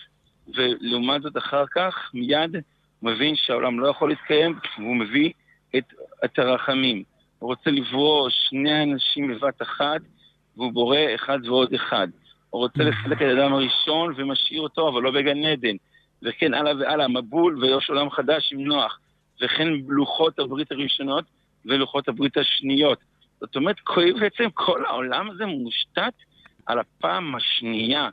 ולעומת 0.55 1.21
זאת 1.21 1.37
אחר 1.37 1.63
כך 1.75 2.09
מיד 2.13 2.55
הוא 2.99 3.11
מבין 3.11 3.35
שהעולם 3.35 3.79
לא 3.79 3.87
יכול 3.87 4.09
להתקיים, 4.09 4.59
והוא 4.77 4.95
מביא 4.95 5.31
את, 5.77 5.93
את 6.25 6.39
הרחמים. 6.39 7.03
הוא 7.39 7.47
רוצה 7.47 7.71
לברוא 7.71 8.29
שני 8.29 8.83
אנשים 8.83 9.27
בבת 9.27 9.61
אחת, 9.61 10.01
והוא 10.57 10.73
בורא 10.73 10.97
אחד 11.15 11.39
ועוד 11.45 11.73
אחד. 11.73 12.07
הוא 12.49 12.61
רוצה 12.61 12.83
לחלק 12.83 13.17
את 13.17 13.21
האדם 13.21 13.53
הראשון 13.53 14.13
ומשאיר 14.17 14.61
אותו, 14.61 14.89
אבל 14.89 15.01
לא 15.01 15.11
בגן 15.11 15.45
עדן. 15.45 15.75
וכן 16.23 16.53
הלאה 16.53 16.73
והלאה, 16.79 17.07
מבול 17.07 17.63
ויש 17.63 17.89
עולם 17.89 18.09
חדש 18.09 18.53
עם 18.53 18.63
נוח. 18.63 18.99
וכן 19.41 19.67
לוחות 19.87 20.39
הברית 20.39 20.71
הראשונות 20.71 21.25
ולוחות 21.65 22.07
הברית 22.07 22.37
השניות. 22.37 22.99
זאת 23.39 23.55
אומרת, 23.55 23.75
בעצם 24.19 24.49
כל 24.53 24.85
העולם 24.85 25.29
הזה 25.29 25.45
מושתת 25.45 26.13
על 26.65 26.79
הפעם 26.79 27.35
השנייה, 27.35 28.09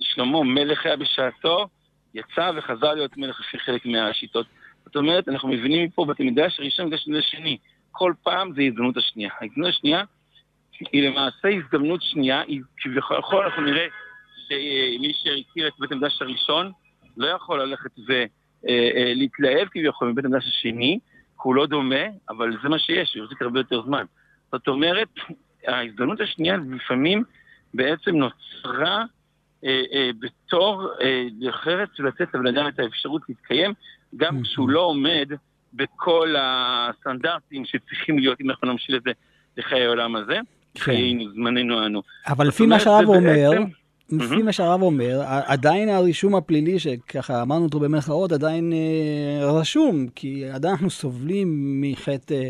שלמה 0.00 0.42
מלך 0.42 0.86
היה 0.86 0.96
בשעתו, 0.96 1.66
יצא 2.14 2.50
וחזר 2.56 2.94
להיות 2.94 3.16
מלך 3.16 3.40
לפי 3.40 3.58
חלק 3.58 3.86
מהשיטות. 3.86 4.46
זאת 4.84 4.96
אומרת, 4.96 5.28
אנחנו 5.28 5.48
מבינים 5.48 5.84
מפה 5.84 6.04
בית 6.04 6.20
המקדש 6.20 6.60
הראשון 6.60 6.86
ומקדש 6.86 7.08
השני. 7.18 7.58
כל 7.90 8.12
פעם 8.22 8.52
זה 8.54 8.62
הזדמנות 8.62 8.96
השנייה. 8.96 9.30
ההזדמנות 9.40 9.68
השנייה 9.74 10.02
היא 10.92 11.08
למעשה 11.08 11.48
הזדמנות 11.48 12.02
שנייה, 12.02 12.40
היא 12.40 12.60
כביכול 12.76 13.44
אנחנו 13.44 13.62
נראה 13.62 13.86
שמי 14.48 15.12
שהכיר 15.14 15.68
את 15.68 15.72
בית 15.78 15.92
המקדש 15.92 16.22
הראשון 16.22 16.72
לא 17.16 17.26
יכול 17.26 17.62
ללכת 17.62 17.90
ולהתלהב 17.98 19.56
אה, 19.56 19.62
אה, 19.62 19.68
כביכול 19.72 20.08
מבית 20.08 20.24
המקדש 20.24 20.44
השני, 20.48 20.98
כי 21.02 21.42
הוא 21.42 21.54
לא 21.54 21.66
דומה, 21.66 22.04
אבל 22.28 22.56
זה 22.62 22.68
מה 22.68 22.78
שיש, 22.78 23.14
הוא 23.14 23.24
יחזיק 23.24 23.42
הרבה 23.42 23.60
יותר 23.60 23.82
זמן. 23.82 24.04
זאת 24.52 24.68
אומרת, 24.68 25.08
ההזדמנות 25.66 26.20
השנייה 26.20 26.56
לפעמים 26.70 27.24
בעצם 27.74 28.10
נוצרה 28.10 29.04
בתור 30.20 30.88
אה, 31.00 31.50
אחרת 31.50 31.88
לתת 31.98 32.34
לבן 32.34 32.46
אדם 32.46 32.68
את 32.68 32.78
האפשרות 32.78 33.22
להתקיים, 33.28 33.72
גם 34.16 34.42
כשהוא 34.42 34.68
לא 34.68 34.80
עומד 34.80 35.28
בכל 35.74 36.34
הסטנדרטים 36.38 37.64
שצריכים 37.64 38.18
להיות, 38.18 38.40
אם 38.40 38.50
אנחנו 38.50 38.72
נמשיל 38.72 38.96
את 38.96 39.02
זה 39.02 39.10
לחיי 39.56 39.84
העולם 39.84 40.16
הזה, 40.16 40.38
כן. 40.74 40.80
חיינו, 40.80 41.32
זמננו 41.32 41.86
אנו. 41.86 42.02
אבל 42.26 42.48
לפי 42.48 42.66
מה 42.66 42.80
שהרב 42.80 43.08
אומר, 43.08 43.50
לפי 44.12 44.42
מה 44.42 44.52
שהרב 44.52 44.82
אומר, 44.82 45.20
עדיין 45.46 45.88
הרישום 45.88 46.34
הפלילי, 46.34 46.78
שככה 46.78 47.42
אמרנו 47.42 47.64
אותו 47.64 47.80
במרכאות, 47.80 48.32
עדיין 48.32 48.72
רשום, 49.42 50.06
כי 50.14 50.44
עדיין 50.50 50.74
אנחנו 50.74 50.90
סובלים 50.90 51.80
מחטא 51.80 52.48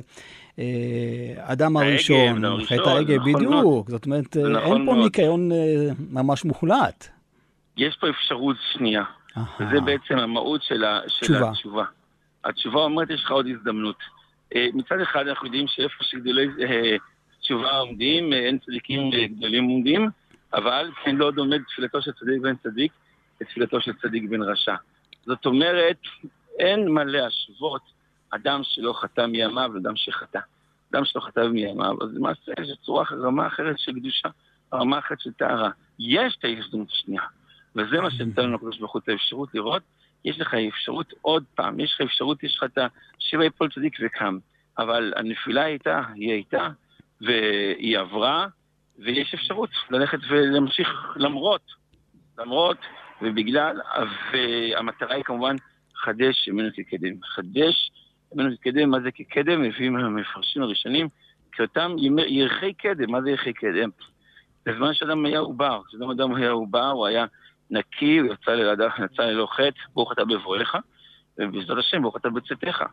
אדם 1.39 1.77
הראשון, 1.77 2.65
חטא 2.65 2.89
העגל, 2.89 3.17
נכון 3.17 3.33
בדיוק. 3.35 3.91
זאת 3.91 4.07
אומרת, 4.07 4.37
אין 4.37 4.87
פה 4.87 4.95
ניקיון 4.95 5.51
ממש 6.11 6.45
מוחלט. 6.45 7.09
יש 7.77 7.97
פה 8.01 8.11
אפשרות 8.11 8.57
שנייה, 8.73 9.03
וזה 9.37 9.81
בעצם 9.81 10.19
המהות 10.19 10.63
של 10.63 10.85
התשובה. 11.45 11.85
התשובה 12.45 12.81
אומרת, 12.81 13.11
יש 13.11 13.25
לך 13.25 13.31
עוד 13.31 13.47
הזדמנות. 13.47 13.97
מצד 14.55 15.01
אחד 15.01 15.29
אנחנו 15.29 15.47
יודעים 15.47 15.67
שאיפה 15.69 16.05
שגדולי 16.05 16.47
תשובה 17.41 17.79
עומדים, 17.79 18.33
אין 18.33 18.59
צדיקים 18.59 19.11
גדולים 19.37 19.65
עומדים, 19.65 20.09
אבל 20.55 20.91
כן 21.05 21.17
לא 21.17 21.31
דומה 21.31 21.57
תפילתו 21.73 22.03
של 22.03 22.13
צדיק 22.13 22.43
בן 22.43 22.57
צדיק 22.63 22.93
לתפילתו 23.41 23.81
של 23.81 23.93
צדיק 24.03 24.25
בן 24.31 24.43
רשע. 24.43 24.75
זאת 25.27 25.47
אומרת, 25.47 25.99
אין 26.59 26.89
מה 26.89 27.05
להשוות 27.05 27.96
אדם 28.31 28.61
שלא 28.65 28.93
חטא 28.93 29.27
מימיו 29.27 29.71
לאדם 29.75 29.97
שחטא. 29.97 30.39
אדם 30.93 31.05
שלא 31.05 31.21
חטא 31.21 31.41
מימיו, 31.41 31.97
אז 32.03 32.15
למעשה 32.15 32.53
יש 32.61 32.69
צורה, 32.83 33.05
רמה 33.11 33.47
אחרת 33.47 33.79
של 33.79 33.93
קדושה, 33.93 34.29
רמה 34.75 34.99
אחרת 34.99 35.21
של 35.21 35.33
טהרה. 35.33 35.71
יש 35.99 36.37
את 36.39 36.45
ההזדמנות 36.45 36.89
השנייה, 36.91 37.23
וזה 37.77 38.01
מה 38.01 38.11
שנתן 38.11 38.43
לנו 38.43 38.55
הקדוש 38.55 38.79
ברוך 38.79 38.93
הוא 38.93 39.01
את 39.05 39.09
האפשרות 39.09 39.55
לראות. 39.55 39.83
יש 40.25 40.41
לך 40.41 40.55
אפשרות 40.55 41.13
עוד 41.23 41.45
פעם, 41.55 41.81
יש 41.81 41.95
לך 41.95 42.01
אפשרות, 42.01 42.43
יש 42.43 42.57
לך 42.57 42.65
את 42.65 42.79
השבע 43.19 43.45
יפול 43.45 43.71
צדיק 43.71 43.97
וקם. 44.03 44.39
אבל 44.79 45.13
הנפילה 45.17 45.63
הייתה, 45.63 46.03
היא 46.15 46.33
הייתה, 46.33 46.69
והיא 47.21 47.99
עברה, 47.99 48.47
ויש 48.99 49.35
אפשרות 49.35 49.71
ללכת 49.91 50.19
ולהמשיך 50.29 50.89
למרות, 51.17 51.63
למרות, 52.39 52.77
ובגלל, 53.23 53.81
והמטרה 54.33 55.15
היא 55.15 55.25
כמובן 55.25 55.57
חדש 55.95 56.49
ממנו 56.49 56.69
כקדם. 56.77 57.15
חדש 57.25 57.91
ממנו 58.35 58.51
כקדם, 58.61 58.91
מה 58.91 59.01
זה 59.01 59.11
כקדם? 59.11 59.63
מביאים 59.63 59.97
המפרשים 59.97 60.63
הראשונים, 60.63 61.09
כאותם 61.53 61.95
ירחי 62.27 62.73
קדם, 62.73 63.11
מה 63.11 63.23
זה 63.23 63.31
ירחי 63.31 63.53
קדם? 63.53 63.91
בזמן 64.67 64.95
שאדם 64.95 65.27
היה 65.27 65.39
עובר, 65.39 65.81
כשאדם 65.89 66.11
אדם 66.11 66.35
היה 66.35 66.51
עובר, 66.51 66.91
הוא 66.91 67.07
היה 67.07 67.25
נקי, 67.71 68.19
הוא 68.19 68.33
יצא 68.33 68.51
ללעדה, 68.51 68.89
יצא 69.05 69.23
ללא 69.23 69.47
חטא, 69.51 69.81
ברוך 69.95 70.13
אתה 70.13 70.25
בבואך, 70.25 70.75
ובעזרת 71.39 71.79
השם 71.79 72.03
ברוך 72.03 72.17
אתה 72.17 72.29
בצאתך. 72.31 72.85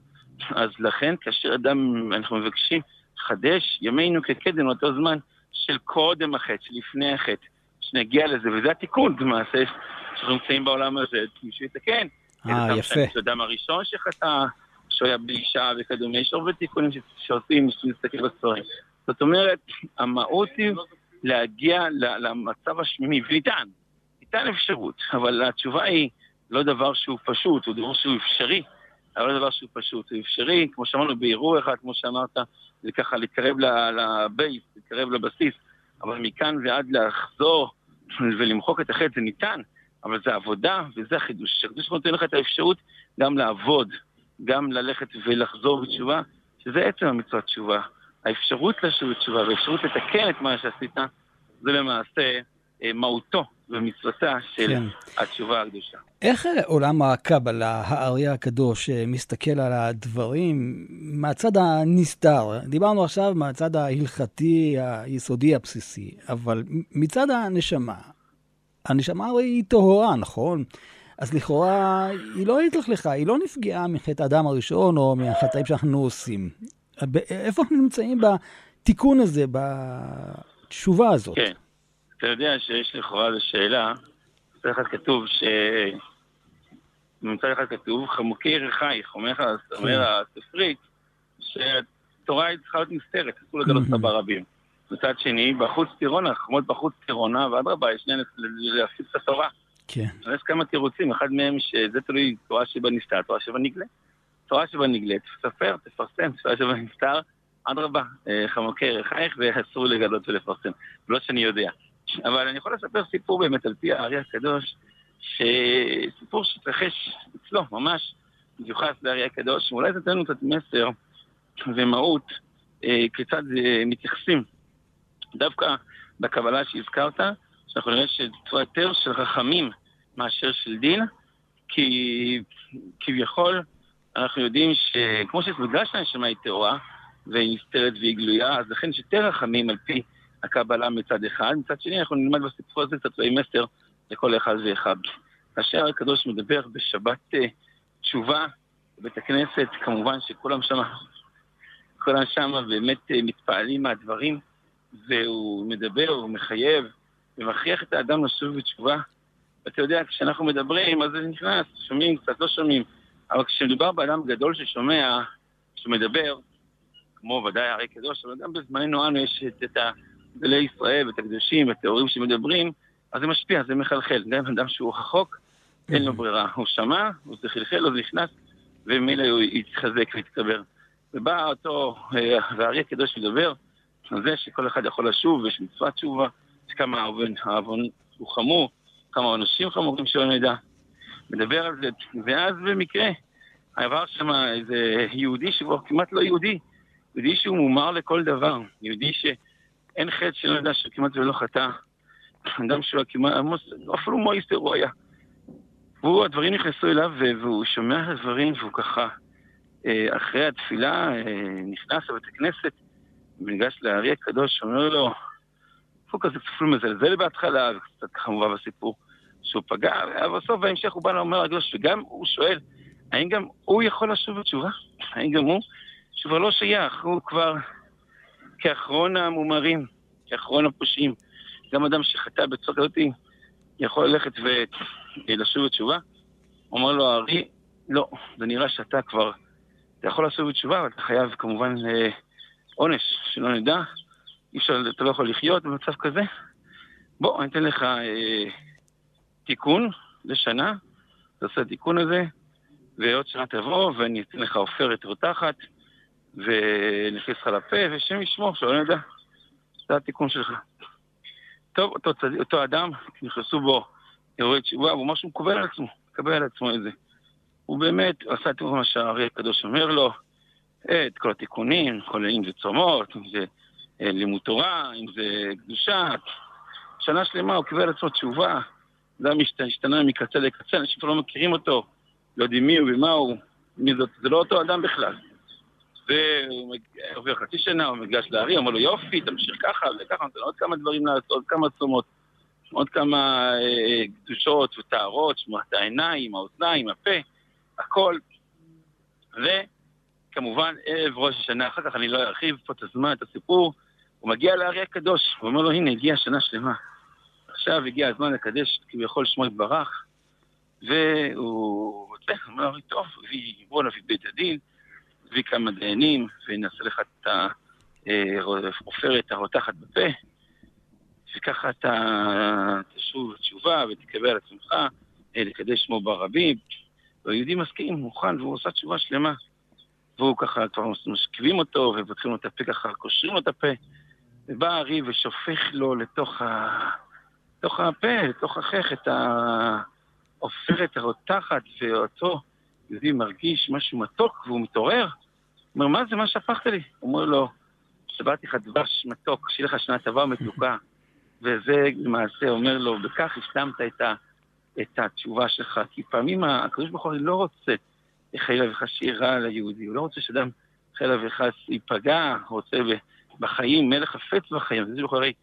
אז 0.49 0.69
לכן, 0.79 1.15
כאשר 1.21 1.55
אדם, 1.55 2.13
אנחנו 2.13 2.37
מבקשים, 2.37 2.81
חדש 3.27 3.79
ימינו 3.81 4.21
כקדם 4.21 4.67
לאותו 4.67 4.93
זמן 4.93 5.17
של 5.51 5.77
קודם 5.77 6.35
החטא, 6.35 6.57
שלפני 6.61 7.13
החטא, 7.13 7.45
שנגיע 7.81 8.27
לזה, 8.27 8.49
וזה 8.51 8.71
התיקון 8.71 9.15
למעשה, 9.19 9.63
שאנחנו 10.15 10.33
נמצאים 10.33 10.65
בעולם 10.65 10.97
הזה, 10.97 11.17
מישהו 11.43 11.65
יתקן. 11.65 12.07
אה, 12.49 12.77
יפה. 12.77 13.19
אדם 13.19 13.41
הראשון 13.41 13.85
שחטא, 13.85 14.45
שהוא 14.93 15.07
היה 15.07 15.17
באישה 15.17 15.71
וכדומה, 15.79 16.17
יש 16.17 16.33
הרבה 16.33 16.53
תיקונים 16.53 16.89
שעושים, 17.17 17.69
כשנסתכל 17.71 18.17
בספרים. 18.27 18.63
זאת 19.07 19.21
אומרת, 19.21 19.59
המהות 19.97 20.49
היא 20.57 20.71
להגיע 21.23 21.83
למצב 22.19 22.79
השמימי, 22.79 23.21
וניתן, 23.29 23.67
ניתן 24.21 24.47
אפשרות, 24.47 24.95
אבל 25.13 25.43
התשובה 25.43 25.83
היא 25.83 26.09
לא 26.51 26.63
דבר 26.63 26.93
שהוא 26.93 27.17
פשוט, 27.25 27.65
הוא 27.65 27.75
דבר 27.75 27.93
שהוא 27.93 28.15
אפשרי, 28.17 28.63
אבל 29.17 29.31
לא 29.31 29.37
דבר 29.37 29.49
שהוא 29.49 29.69
פשוט, 29.73 30.11
הוא 30.11 30.19
אפשרי, 30.19 30.67
כמו 30.71 30.85
שאמרנו 30.85 31.15
בערעור 31.15 31.59
אחד, 31.59 31.75
כמו 31.81 31.93
שאמרת, 31.93 32.37
זה 32.83 32.91
ככה 32.91 33.17
להתקרב 33.17 33.57
לבייס, 33.59 34.63
להתקרב 34.75 35.11
לבסיס, 35.11 35.53
אבל 36.03 36.17
מכאן 36.17 36.55
ועד 36.65 36.85
לחזור 36.91 37.71
ולמחוק 38.19 38.81
את 38.81 38.89
החטא 38.89 39.15
זה 39.15 39.21
ניתן, 39.21 39.61
אבל 40.03 40.19
זה 40.25 40.35
עבודה 40.35 40.83
וזה 40.95 41.15
החידוש. 41.15 41.65
החידוש 41.65 41.91
נותן 41.91 42.09
לך 42.09 42.23
את 42.23 42.33
האפשרות 42.33 42.77
גם 43.19 43.37
לעבוד, 43.37 43.89
גם 44.45 44.71
ללכת 44.71 45.07
ולחזור 45.25 45.81
בתשובה, 45.81 46.21
שזה 46.59 46.79
עצם 46.79 47.05
המצוות 47.05 47.43
תשובה. 47.43 47.81
האפשרות 48.25 48.75
לשוב 48.83 49.09
בתשובה 49.09 49.47
והאפשרות 49.47 49.79
לתקן 49.83 50.29
את 50.29 50.41
מה 50.41 50.57
שעשית, 50.57 50.95
זה 51.61 51.71
למעשה 51.71 52.39
אה, 52.83 52.93
מהותו 52.93 53.43
ומצוותה 53.69 54.37
של 54.55 54.67
כן. 54.67 54.83
התשובה 55.17 55.61
הקדושה. 55.61 55.97
איך 56.21 56.47
עולם 56.65 57.01
הקבלה, 57.01 57.81
האריה 57.85 58.33
הקדוש, 58.33 58.89
אה, 58.89 59.03
מסתכל 59.07 59.59
על 59.59 59.73
הדברים 59.73 60.87
מהצד 60.89 61.57
הנסתר? 61.57 62.59
דיברנו 62.65 63.03
עכשיו 63.03 63.33
מהצד 63.35 63.75
ההלכתי, 63.75 64.75
היסודי, 64.79 65.55
הבסיסי, 65.55 66.11
אבל 66.29 66.63
מצד 66.91 67.29
הנשמה, 67.29 67.95
הנשמה 68.85 69.27
הרי 69.27 69.43
היא 69.43 69.63
טהורה, 69.67 70.15
נכון? 70.15 70.63
אז 71.17 71.33
לכאורה 71.33 72.05
היא 72.35 72.47
לא 72.47 72.61
התלכלכה, 72.61 73.11
היא 73.11 73.27
לא 73.27 73.37
נפגעה 73.43 73.87
מחטא 73.87 74.23
האדם 74.23 74.47
הראשון 74.47 74.97
או 74.97 75.15
מהחטאים 75.15 75.65
שאנחנו 75.65 75.99
עושים. 75.99 76.49
איפה 77.29 77.61
אנחנו 77.61 77.77
נמצאים 77.77 78.21
בתיקון 78.21 79.19
הזה, 79.19 79.45
בתשובה 79.51 81.09
הזאת? 81.09 81.35
כן. 81.35 81.51
אתה 82.17 82.27
יודע 82.27 82.59
שיש 82.59 82.95
לכאורה 82.95 83.31
זו 83.31 83.37
שאלה, 83.39 83.93
מצד 84.57 84.69
אחד 84.69 84.83
כתוב 84.83 85.27
ש... 85.27 85.43
מצד 87.21 87.47
אחד 87.53 87.65
כתוב, 87.69 88.07
חמוקי 88.07 88.49
ירחייך, 88.49 89.15
אומר, 89.15 89.33
אומר 89.71 90.05
כן. 90.05 90.37
הספרית, 90.37 90.77
שהתורה 91.39 92.45
היא 92.45 92.57
צריכה 92.57 92.77
להיות 92.77 92.91
נסתרת, 92.91 93.33
אסור 93.49 93.59
לגלות 93.59 93.83
אותה 93.85 93.97
ברבים. 93.97 94.43
מצד 94.91 95.13
שני, 95.19 95.53
בחוץ 95.53 95.89
טירונה, 95.99 96.31
החמות 96.31 96.67
בחוץ 96.67 96.93
טירונה, 97.05 97.47
ואדרבה, 97.47 97.93
יש 97.93 98.05
להפסיד 98.37 99.05
את 99.11 99.15
התורה. 99.15 99.47
כן. 99.87 100.33
יש 100.35 100.41
כמה 100.45 100.65
תירוצים, 100.65 101.11
אחד 101.11 101.31
מהם 101.31 101.59
שזה 101.59 102.01
תלוי 102.01 102.35
תורה 102.47 102.65
שבה 102.65 102.89
נסתר, 102.89 103.21
תורה 103.21 103.39
שבה 103.39 103.59
נגלה. 103.59 103.85
תורה 104.47 104.67
שבה 104.67 104.87
נגלה, 104.87 105.15
תספר, 105.19 105.75
תפרסם, 105.83 106.31
תורה 106.43 106.57
שבה 106.57 106.73
נסתר, 106.73 107.19
אדרבה, 107.63 108.03
אה, 108.27 108.45
חמוקי 108.47 108.85
ירחייך, 108.85 109.35
ואסור 109.37 109.85
לגלות 109.85 110.29
ולפרסם. 110.29 110.71
לא 111.09 111.19
שאני 111.19 111.43
יודע. 111.43 111.71
אבל 112.23 112.47
אני 112.47 112.57
יכול 112.57 112.73
לספר 112.73 113.03
סיפור 113.11 113.39
באמת 113.39 113.65
על 113.65 113.73
פי 113.79 113.93
הארי 113.93 114.17
הקדוש, 114.17 114.75
שסיפור 115.19 116.43
שהתרחש 116.43 117.15
אצלו, 117.35 117.63
ממש 117.71 118.15
מיוחס 118.59 118.95
לארי 119.01 119.23
הקדוש, 119.23 119.71
ואולי 119.71 119.93
זה 119.93 119.99
נותן 119.99 120.11
לנו 120.11 120.25
קצת 120.25 120.37
מסר 120.41 120.89
ומהות 121.67 122.25
אה, 122.83 123.05
כיצד 123.13 123.43
אה, 123.57 123.83
מתייחסים. 123.85 124.43
דווקא 125.35 125.75
בקבלה 126.19 126.65
שהזכרת, 126.65 127.19
שאנחנו 127.73 127.91
נראה 127.91 128.07
שצורה 128.07 128.61
יותר 128.61 128.93
של 128.93 129.13
חכמים 129.13 129.71
מאשר 130.17 130.51
של 130.51 130.77
דין, 130.77 131.01
כי 131.67 132.41
כביכול 132.99 133.61
אנחנו 134.15 134.41
יודעים 134.41 134.71
שכמו 134.75 135.43
שבגלל 135.43 135.85
שהנשמה 135.85 136.27
היא 136.27 136.35
טהורה, 136.43 136.77
והיא 137.27 137.55
נסתרת 137.55 137.93
והיא 137.93 138.17
גלויה, 138.17 138.59
אז 138.59 138.69
לכן 138.69 138.89
יש 138.89 138.99
יותר 138.99 139.27
רחמים 139.27 139.69
על 139.69 139.77
פי 139.85 140.01
הקבלה 140.43 140.89
מצד 140.89 141.23
אחד, 141.23 141.53
מצד 141.57 141.81
שני 141.81 141.99
אנחנו 141.99 142.15
נלמד 142.15 142.41
בסיפור 142.41 142.83
הזה 142.83 142.97
קצת 142.97 143.11
מסר 143.31 143.65
לכל 144.11 144.37
אחד 144.37 144.55
ואחד. 144.65 144.95
כאשר 145.55 145.85
הקדוש 145.85 146.27
מדבר 146.27 146.61
בשבת 146.73 147.33
uh, 147.35 147.37
תשובה 148.01 148.45
בבית 148.99 149.17
הכנסת, 149.17 149.67
כמובן 149.81 150.17
שכולם 150.27 150.61
שם, 150.61 150.81
כולם 152.03 152.23
שם 152.25 152.51
באמת 152.69 152.97
uh, 152.97 153.13
מתפעלים 153.23 153.83
מהדברים, 153.83 154.39
והוא 155.07 155.69
מדבר, 155.69 156.09
הוא 156.09 156.29
מחייב, 156.29 156.85
ומכריח 157.37 157.83
את 157.83 157.93
האדם 157.93 158.25
לשוב 158.25 158.57
בתשובה. 158.57 158.97
ואתה 159.65 159.81
יודע, 159.81 160.03
כשאנחנו 160.03 160.45
מדברים, 160.45 161.01
אז 161.01 161.11
זה 161.11 161.21
נכנס, 161.21 161.65
שומעים 161.87 162.17
קצת, 162.17 162.39
לא 162.39 162.47
שומעים. 162.47 162.83
אבל 163.31 163.43
כשמדובר 163.43 163.91
באדם 163.91 164.23
גדול 164.25 164.55
ששומע, 164.55 165.21
שמדבר, 165.75 166.35
כמו 167.15 167.43
ודאי 167.47 167.67
הרי 167.67 167.87
קדוש, 167.87 168.25
אבל 168.25 168.35
גם 168.39 168.53
בזמננו 168.53 169.07
אנו 169.07 169.19
יש 169.19 169.43
את, 169.47 169.63
את 169.63 169.77
גדולי 170.37 170.69
ישראל 170.73 171.07
ואת 171.07 171.19
הקדושים 171.19 171.67
ואת 171.67 171.85
ההורים 171.85 172.07
שמדברים, 172.07 172.71
אז 173.13 173.21
זה 173.21 173.27
משפיע, 173.27 173.63
זה 173.63 173.75
מחלחל. 173.75 174.23
גם 174.29 174.45
אדם 174.45 174.67
שהוא 174.67 174.93
רחוק, 174.93 175.37
אין 175.89 176.05
לו 176.05 176.13
ברירה. 176.13 176.47
הוא 176.55 176.65
שמע, 176.65 177.09
הוא 177.23 177.37
זה 177.41 177.49
חלחל, 177.49 177.79
הוא 177.79 177.93
נכנס, 177.93 178.29
ומילא 178.85 179.23
הוא 179.23 179.41
יתחזק 179.41 180.15
ויתקבר. 180.15 180.61
ובא 181.13 181.45
אותו, 181.45 181.95
אה, 182.15 182.37
והארי 182.57 182.79
הקדוש 182.79 183.17
מדבר 183.17 183.53
על 184.11 184.23
זה 184.23 184.37
שכל 184.37 184.67
אחד 184.67 184.85
יכול 184.85 185.09
לשוב, 185.09 185.41
ויש 185.41 185.61
מצוות 185.61 185.93
תשובה, 185.93 186.27
שכמה 186.73 187.01
העוון 187.01 187.85
הוא 188.17 188.27
חמור, 188.27 188.69
כמה 189.11 189.25
עונשים 189.25 189.69
חמורים 189.69 190.05
שלא 190.05 190.25
נדע. 190.25 190.53
מדבר 191.29 191.65
על 191.65 191.75
זה, 191.81 191.89
ואז 192.25 192.55
במקרה 192.65 193.09
עבר 193.75 194.05
שם 194.05 194.31
איזה 194.31 195.07
יהודי 195.11 195.51
שהוא 195.51 195.77
כמעט 195.85 196.07
לא 196.11 196.21
יהודי, 196.21 196.59
יהודי 197.15 197.35
שהוא 197.35 197.57
מומר 197.57 197.91
לכל 197.91 198.23
דבר, 198.23 198.61
יהודי 198.81 199.11
שאין 199.13 200.11
חטא 200.11 200.31
שלא 200.33 200.59
ידע 200.59 200.73
שכמעט 200.73 201.17
ולא 201.17 201.33
חטא, 201.33 201.67
אדם 202.65 202.81
שהוא 202.81 203.03
כמעט, 203.09 203.33
אפילו 203.95 204.17
מויסטר 204.17 204.55
הוא 204.55 204.75
היה. 204.75 204.89
והוא, 206.03 206.25
הדברים 206.25 206.53
נכנסו 206.53 206.87
אליו 206.87 207.11
והוא 207.17 207.65
שומע 207.65 208.03
את 208.03 208.19
הדברים 208.19 208.53
והוא 208.59 208.71
ככה, 208.73 209.07
אה, 209.85 210.17
אחרי 210.17 210.47
התפילה, 210.47 211.15
אה, 211.15 211.21
נכנס 211.65 212.09
לבית 212.09 212.23
הכנסת, 212.27 212.73
וניגש 213.41 213.79
לארי 213.81 214.11
הקדוש, 214.11 214.61
אומר 214.63 214.89
לו, 214.89 215.13
הוא 216.13 216.21
כזה 216.21 216.39
אפילו 216.55 216.71
מזלזל 216.71 217.15
בהתחלה, 217.15 217.71
וקצת 217.77 218.27
מובא 218.27 218.47
בסיפור. 218.55 218.95
שהוא 219.43 219.63
פגע, 219.67 219.93
ובסוף 220.25 220.59
בהמשך 220.59 220.93
הוא 220.93 221.03
בא 221.03 221.09
ואומר 221.09 221.43
לקדוש, 221.43 221.75
וגם 221.75 221.99
הוא 221.99 222.25
שואל, 222.25 222.59
האם 223.11 223.29
גם 223.29 223.45
הוא 223.65 223.83
יכול 223.83 224.11
לשוב 224.11 224.39
בתשובה? 224.39 224.69
האם 225.13 225.31
גם 225.31 225.43
הוא? 225.43 225.61
שהוא 226.11 226.37
לא 226.37 226.51
שייך, 226.51 227.03
הוא 227.03 227.21
כבר 227.25 227.53
כאחרון 228.59 229.17
המומרים, 229.17 229.85
כאחרון 230.25 230.65
הפושעים. 230.65 231.13
גם 231.73 231.85
אדם 231.85 232.03
שחטא 232.03 232.45
בצורה 232.45 232.77
כזאת 232.77 232.97
יכול 233.79 234.07
ללכת 234.07 234.31
ולשוב 235.27 235.65
בתשובה. 235.65 235.97
אומר 236.71 236.91
לו 236.91 237.11
הארי, 237.11 237.47
לא, 237.89 238.07
זה 238.37 238.45
נראה 238.45 238.69
שאתה 238.69 239.01
כבר, 239.01 239.31
אתה 239.99 240.07
יכול 240.07 240.27
לשוב 240.27 240.49
בתשובה, 240.49 240.79
אבל 240.79 240.87
אתה 240.87 241.01
חייב 241.01 241.29
כמובן 241.37 241.75
אה, 241.85 242.09
עונש, 242.75 243.01
שלא 243.33 243.53
נדע. 243.53 243.81
אי 244.53 244.59
אפשר, 244.59 244.83
אתה 244.95 245.03
לא 245.03 245.09
יכול 245.09 245.29
לחיות 245.29 245.63
במצב 245.63 245.91
כזה. 245.99 246.21
בוא, 247.19 247.41
אני 247.41 247.51
אתן 247.51 247.63
לך 247.63 247.83
אה, 247.83 248.45
תיקון 249.45 249.89
לשנה, 250.25 250.73
תעשה 251.39 251.61
התיקון 251.61 251.97
הזה, 251.97 252.23
ועוד 252.97 253.27
שנה 253.27 253.47
תבוא 253.47 253.91
ואני 253.97 254.21
אתן 254.21 254.37
לך 254.37 254.55
עופרת 254.55 255.05
רותחת, 255.05 255.55
ונכניס 256.35 257.37
לך 257.41 257.47
לפה, 257.47 257.77
ושם 257.91 258.21
ישמור, 258.21 258.55
שלא 258.55 258.83
נדע. 258.83 258.97
זה 259.87 259.95
התיקון 259.95 260.29
שלך. 260.29 260.51
טוב, 261.73 261.91
אותו, 261.91 262.13
צד... 262.13 262.35
אותו 262.39 262.63
אדם, 262.63 262.91
נכנסו 263.21 263.59
בו 263.59 263.85
אירועי 264.39 264.61
תשובה, 264.61 264.91
הוא 264.91 265.05
אמר 265.05 265.15
שהוא 265.15 265.29
מקבל 265.29 265.51
על 265.51 265.63
עצמו, 265.63 265.87
מקבל 266.11 266.33
על 266.33 266.43
עצמו 266.43 266.75
את 266.75 266.81
זה. 266.81 266.89
הוא 267.65 267.79
באמת 267.79 268.15
עשה 268.27 268.49
את 268.49 268.61
מה 268.61 268.83
שהארי 268.83 269.25
הקדוש 269.25 269.65
אומר 269.65 269.85
לו, 269.85 270.11
את 270.85 271.17
כל 271.17 271.31
התיקונים, 271.31 272.01
כל, 272.01 272.25
אם 272.25 272.43
זה 273.31 273.45
אה, 274.03 274.11
לימוד 274.11 274.41
תורה, 274.41 274.91
אם 274.95 275.05
זה 275.15 275.51
קדושה. 275.63 276.09
שנה 276.99 277.25
שלמה 277.25 277.55
הוא 277.55 277.65
קיבל 277.65 277.81
על 277.81 277.89
עצמו 277.89 278.09
תשובה, 278.09 278.59
זה 279.19 279.29
השתנה 279.67 280.03
מקצה 280.03 280.39
לקצה, 280.39 280.77
אנשים 280.77 280.99
כבר 280.99 281.09
לא 281.09 281.15
מכירים 281.15 281.53
אותו, 281.53 281.83
לא 282.37 282.43
יודעים 282.43 282.67
מי 282.67 282.77
הוא 282.77 282.89
ומה 282.93 283.11
הוא, 283.11 283.37
מי 283.77 283.95
זאת, 283.95 284.09
זה 284.21 284.29
לא 284.29 284.37
אותו 284.37 284.61
אדם 284.61 284.81
בכלל. 284.81 285.15
והוא 286.07 286.75
עובר 287.15 287.35
חצי 287.35 287.57
שנה, 287.57 287.85
הוא 287.85 287.97
מגיש 287.97 288.31
לארי, 288.31 288.57
אומר 288.57 288.71
לו 288.71 288.79
יופי, 288.79 289.21
תמשיך 289.21 289.55
ככה 289.61 289.85
וככה, 289.99 290.23
נותן 290.23 290.39
עוד 290.39 290.55
כמה 290.55 290.75
דברים 290.75 291.05
לעשות, 291.05 291.31
עוד 291.31 291.43
כמה 291.47 291.69
צומות, 291.69 292.05
עוד 292.71 292.89
כמה 292.89 293.51
אה, 293.53 294.03
קדושות 294.25 294.77
וטהרות, 294.77 295.39
שמועת 295.39 295.73
העיניים, 295.73 296.35
האוזניים, 296.35 296.89
הפה, 296.89 297.11
הכל. 297.79 298.17
וכמובן, 299.33 300.75
ערב 300.85 301.17
ראש 301.17 301.35
השנה, 301.39 301.67
אחר 301.67 301.81
כך 301.81 301.95
אני 301.95 302.07
לא 302.07 302.17
ארחיב 302.17 302.57
פה 302.65 302.73
את 302.73 302.83
הזמן, 302.83 303.11
את 303.11 303.21
הסיפור, 303.21 303.73
הוא 304.23 304.29
מגיע 304.29 304.55
לארי 304.55 304.81
הקדוש, 304.81 305.21
הוא 305.39 305.49
אומר 305.49 305.61
לו, 305.61 305.71
הנה, 305.71 305.91
הגיעה 305.91 306.17
שנה 306.17 306.41
שלמה. 306.41 306.73
עכשיו 307.47 307.85
הגיע 307.85 308.07
הזמן 308.07 308.33
לקדש 308.33 308.79
כביכול 308.89 309.25
שמו 309.25 309.45
יתברך, 309.45 310.03
והוא 310.81 312.15
אומר 312.47 312.71
לי, 312.71 312.81
טוב, 312.81 313.05
בוא 313.69 313.83
נביא 313.83 314.01
בית 314.05 314.25
הדין, 314.25 314.57
נביא 315.25 315.43
כמה 315.43 315.71
דיינים, 315.71 316.27
ונעשה 316.47 316.83
לך 316.83 316.99
את 316.99 317.27
העופרת 318.07 319.31
הרותחת 319.31 319.75
בפה, 319.75 320.07
וככה 321.37 321.69
אתה 321.69 321.93
תשוב 322.95 323.35
תשובה 323.35 323.85
ותקבל 323.91 324.29
על 324.29 324.37
עצמך 324.37 324.73
אה, 325.37 325.43
לקדש 325.43 325.79
שמו 325.79 326.01
ברבים. 326.01 326.57
והיהודי 327.25 327.55
מסכים, 327.55 327.93
מוכן, 327.93 328.41
והוא 328.41 328.53
עושה 328.53 328.71
תשובה 328.71 328.97
שלמה. 328.97 329.33
והוא 330.19 330.35
ככה, 330.37 330.67
כבר 330.67 330.83
משכיבים 331.07 331.59
אותו, 331.59 331.95
ופותחים 331.97 332.31
לו 332.31 332.37
את 332.37 332.45
הפה 332.45 332.63
ככה, 332.63 332.93
קושרים 332.93 333.33
לו 333.33 333.39
את 333.39 333.47
הפה, 333.47 333.67
ובא 334.49 334.67
הארי 334.67 335.01
ושופך 335.01 335.59
לו 335.71 335.95
לתוך 335.95 336.41
ה... 336.41 336.79
לתוך 337.57 337.79
הפה, 337.79 338.21
לתוך 338.21 338.57
החך, 338.57 338.93
את 338.93 339.07
העופרת 339.07 340.97
הרותחת, 340.97 341.63
ואותו 341.81 342.41
יהודי 342.89 343.11
מרגיש 343.11 343.69
משהו 343.69 343.99
מתוק 343.99 344.43
והוא 344.47 344.61
מתעורר. 344.61 345.07
אומר, 345.75 345.87
מה 345.87 346.05
זה, 346.09 346.15
מה 346.15 346.27
שהפכת 346.27 346.65
לי? 346.65 346.83
אומר 347.01 347.25
לו, 347.25 347.49
שבאתי 348.07 348.47
לך 348.47 348.55
דבש 348.55 349.05
מתוק, 349.05 349.49
שיהיה 349.49 349.67
לך 349.67 349.79
שנה 349.79 349.99
טובה 349.99 350.23
ומתוקה. 350.23 350.77
וזה 351.41 351.89
למעשה 351.95 352.49
אומר 352.49 352.77
לו, 352.77 352.99
בכך 352.99 353.37
השלמת 353.37 353.81
את, 353.87 354.01
ה, 354.01 354.13
את 354.81 354.99
התשובה 354.99 355.49
שלך. 355.49 355.81
כי 355.91 356.03
פעמים 356.03 356.43
הקדוש 356.43 356.89
ברוך 356.89 357.05
הוא 357.05 357.13
לא 357.13 357.35
רוצה 357.35 357.71
חלילה 358.37 358.71
וחס 358.71 358.87
שיהיה 358.87 359.15
רע 359.15 359.39
ליהודי, 359.39 359.85
הוא 359.85 359.95
לא 359.95 360.01
רוצה 360.01 360.21
שאדם 360.21 360.49
חלילה 360.97 361.27
וחס 361.27 361.53
ייפגע, 361.69 362.37
רוצה 362.49 362.77
בחיים, 363.39 363.89
מלך 363.89 364.09
חפץ 364.09 364.51
בחיים. 364.51 364.95
זה 364.95 365.01
הרי 365.11 365.33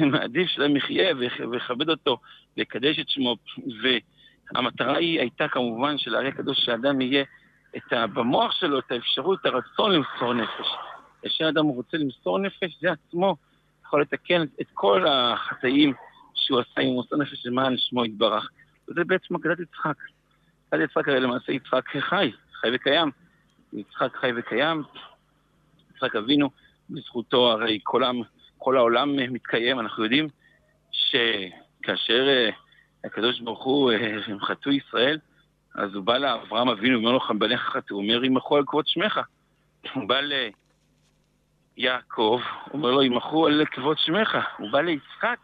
מעדיף 0.00 0.48
שאדם 0.48 0.76
יחיה 0.76 1.14
ויכבד 1.50 1.90
אותו, 1.90 2.18
ויקדש 2.56 2.98
את 2.98 3.08
שמו. 3.08 3.36
והמטרה 3.82 4.96
היא 4.96 5.20
הייתה 5.20 5.48
כמובן 5.48 5.98
של 5.98 6.14
הארי 6.14 6.28
הקדוש, 6.28 6.58
שאדם 6.64 7.00
יהיה 7.00 7.24
את 7.76 7.92
ה, 7.92 8.06
במוח 8.06 8.52
שלו 8.52 8.78
את 8.78 8.92
האפשרות, 8.92 9.40
את 9.40 9.46
הרצון 9.46 9.92
למסור 9.92 10.34
נפש. 10.34 10.66
כאשר 11.22 11.48
אדם 11.48 11.64
רוצה 11.64 11.96
למסור 11.96 12.38
נפש, 12.38 12.78
זה 12.80 12.92
עצמו 12.92 13.36
יכול 13.86 14.02
לתקן 14.02 14.42
את 14.60 14.66
כל 14.74 15.06
החטאים 15.08 15.92
שהוא 16.34 16.60
עשה 16.60 16.80
עם 16.80 16.88
מוסר 16.88 17.16
נפש 17.16 17.46
למען 17.46 17.74
שמו 17.78 18.04
יתברך. 18.04 18.50
וזה 18.88 19.04
בעצם 19.04 19.34
אגדת 19.34 19.60
יצחק. 19.60 19.96
אגדת 20.70 20.90
יצחק 20.90 21.08
הרי 21.08 21.20
למעשה 21.20 21.52
יצחק 21.52 21.88
חי, 22.00 22.32
חי 22.60 22.68
וקיים. 22.74 23.10
יצחק 23.72 24.16
חי 24.16 24.30
וקיים, 24.36 24.82
יצחק 25.94 26.16
אבינו, 26.16 26.50
בזכותו 26.90 27.50
הרי 27.50 27.78
כל 27.82 28.04
עם 28.04 28.22
כל 28.58 28.76
העולם 28.76 29.16
מתקיים, 29.16 29.80
אנחנו 29.80 30.04
יודעים 30.04 30.28
שכאשר 30.92 32.28
אה, 32.28 32.50
הקדוש 33.04 33.40
ברוך 33.40 33.64
הוא, 33.64 33.92
אה, 33.92 34.16
הם 34.26 34.40
חטאו 34.40 34.72
ישראל, 34.72 35.18
אז 35.74 35.94
הוא 35.94 36.04
בא 36.04 36.18
לאברהם 36.18 36.68
אבינו 36.68 37.02
ואומר 37.02 37.12
לו, 37.12 37.38
בניך 37.38 37.60
חטאו, 37.60 37.96
הוא 37.96 38.02
אומר, 38.02 38.24
ימחו 38.24 38.56
על 38.56 38.64
כבוד 38.66 38.86
שמך. 38.86 39.20
הוא 39.94 40.08
בא 40.08 40.20
ליעקב, 41.76 42.40
אומר 42.74 42.90
לו, 42.90 43.02
ימחו 43.02 43.46
על 43.46 43.64
כבוד 43.70 43.98
שמך. 43.98 44.36
הוא 44.58 44.70
בא 44.70 44.80
ליצחק, 44.80 45.38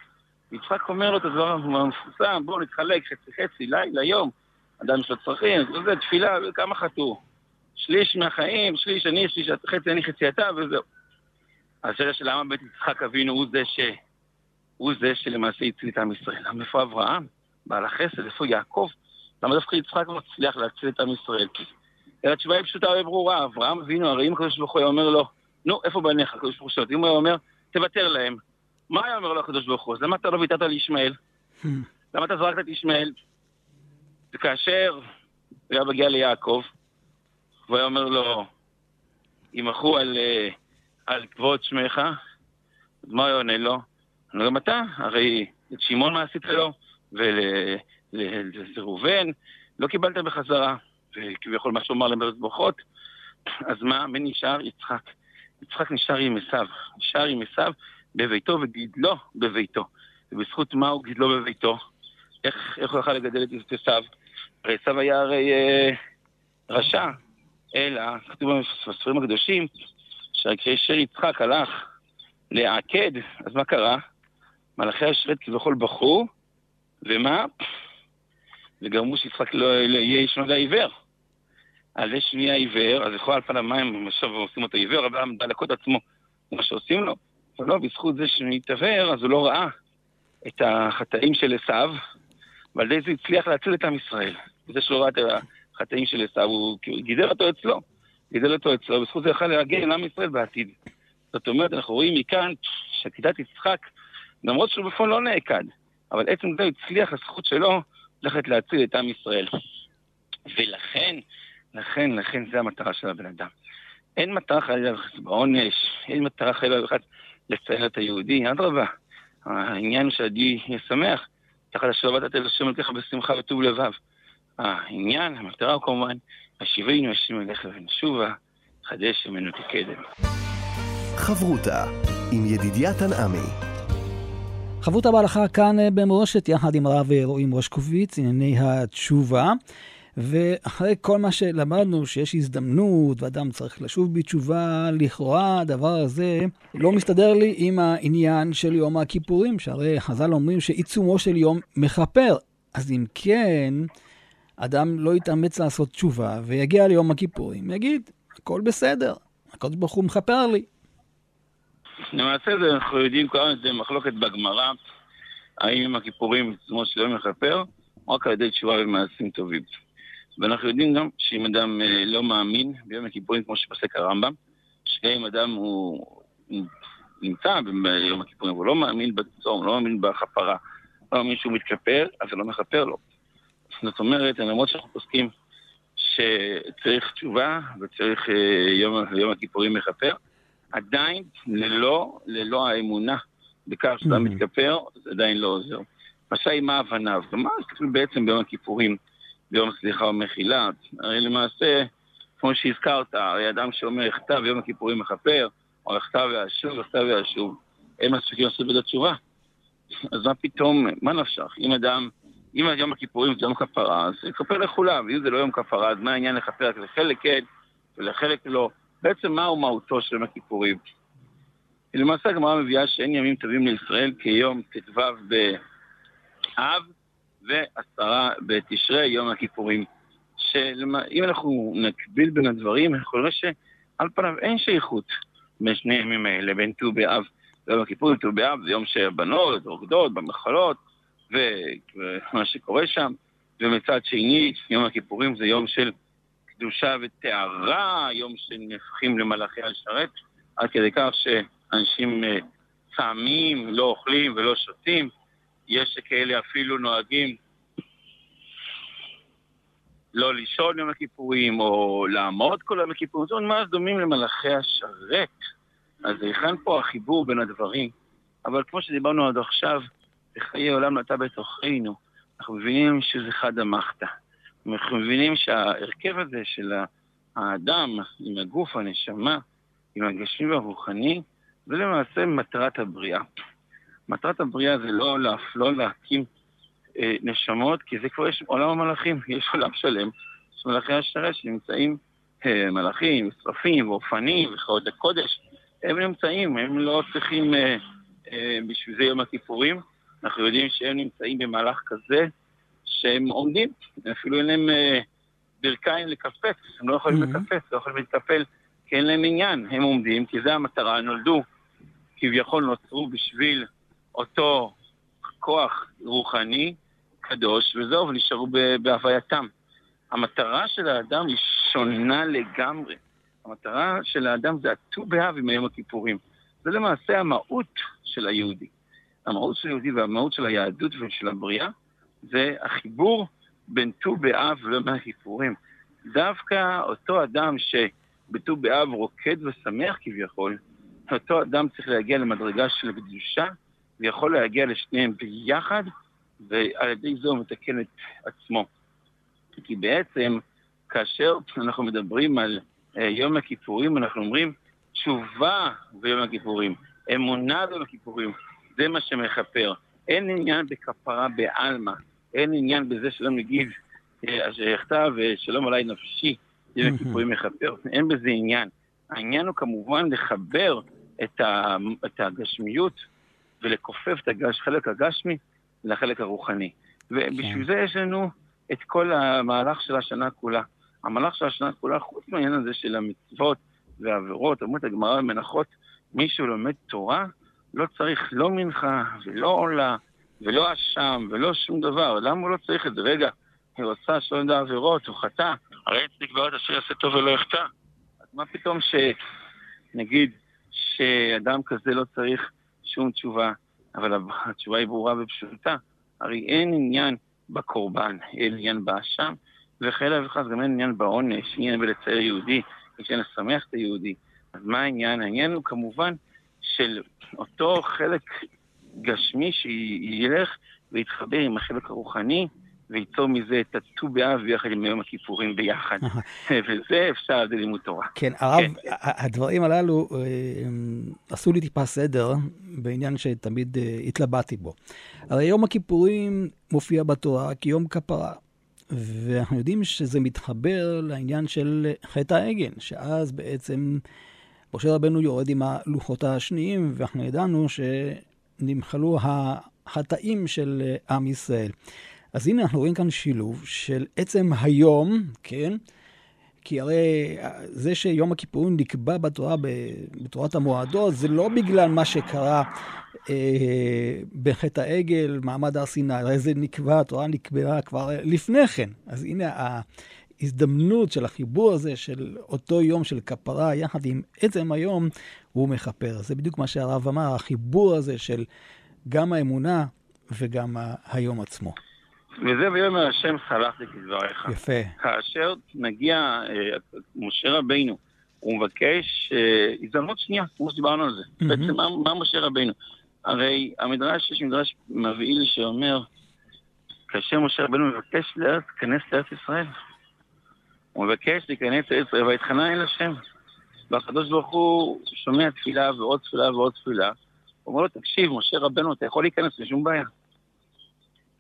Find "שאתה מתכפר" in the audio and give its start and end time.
193.99-194.79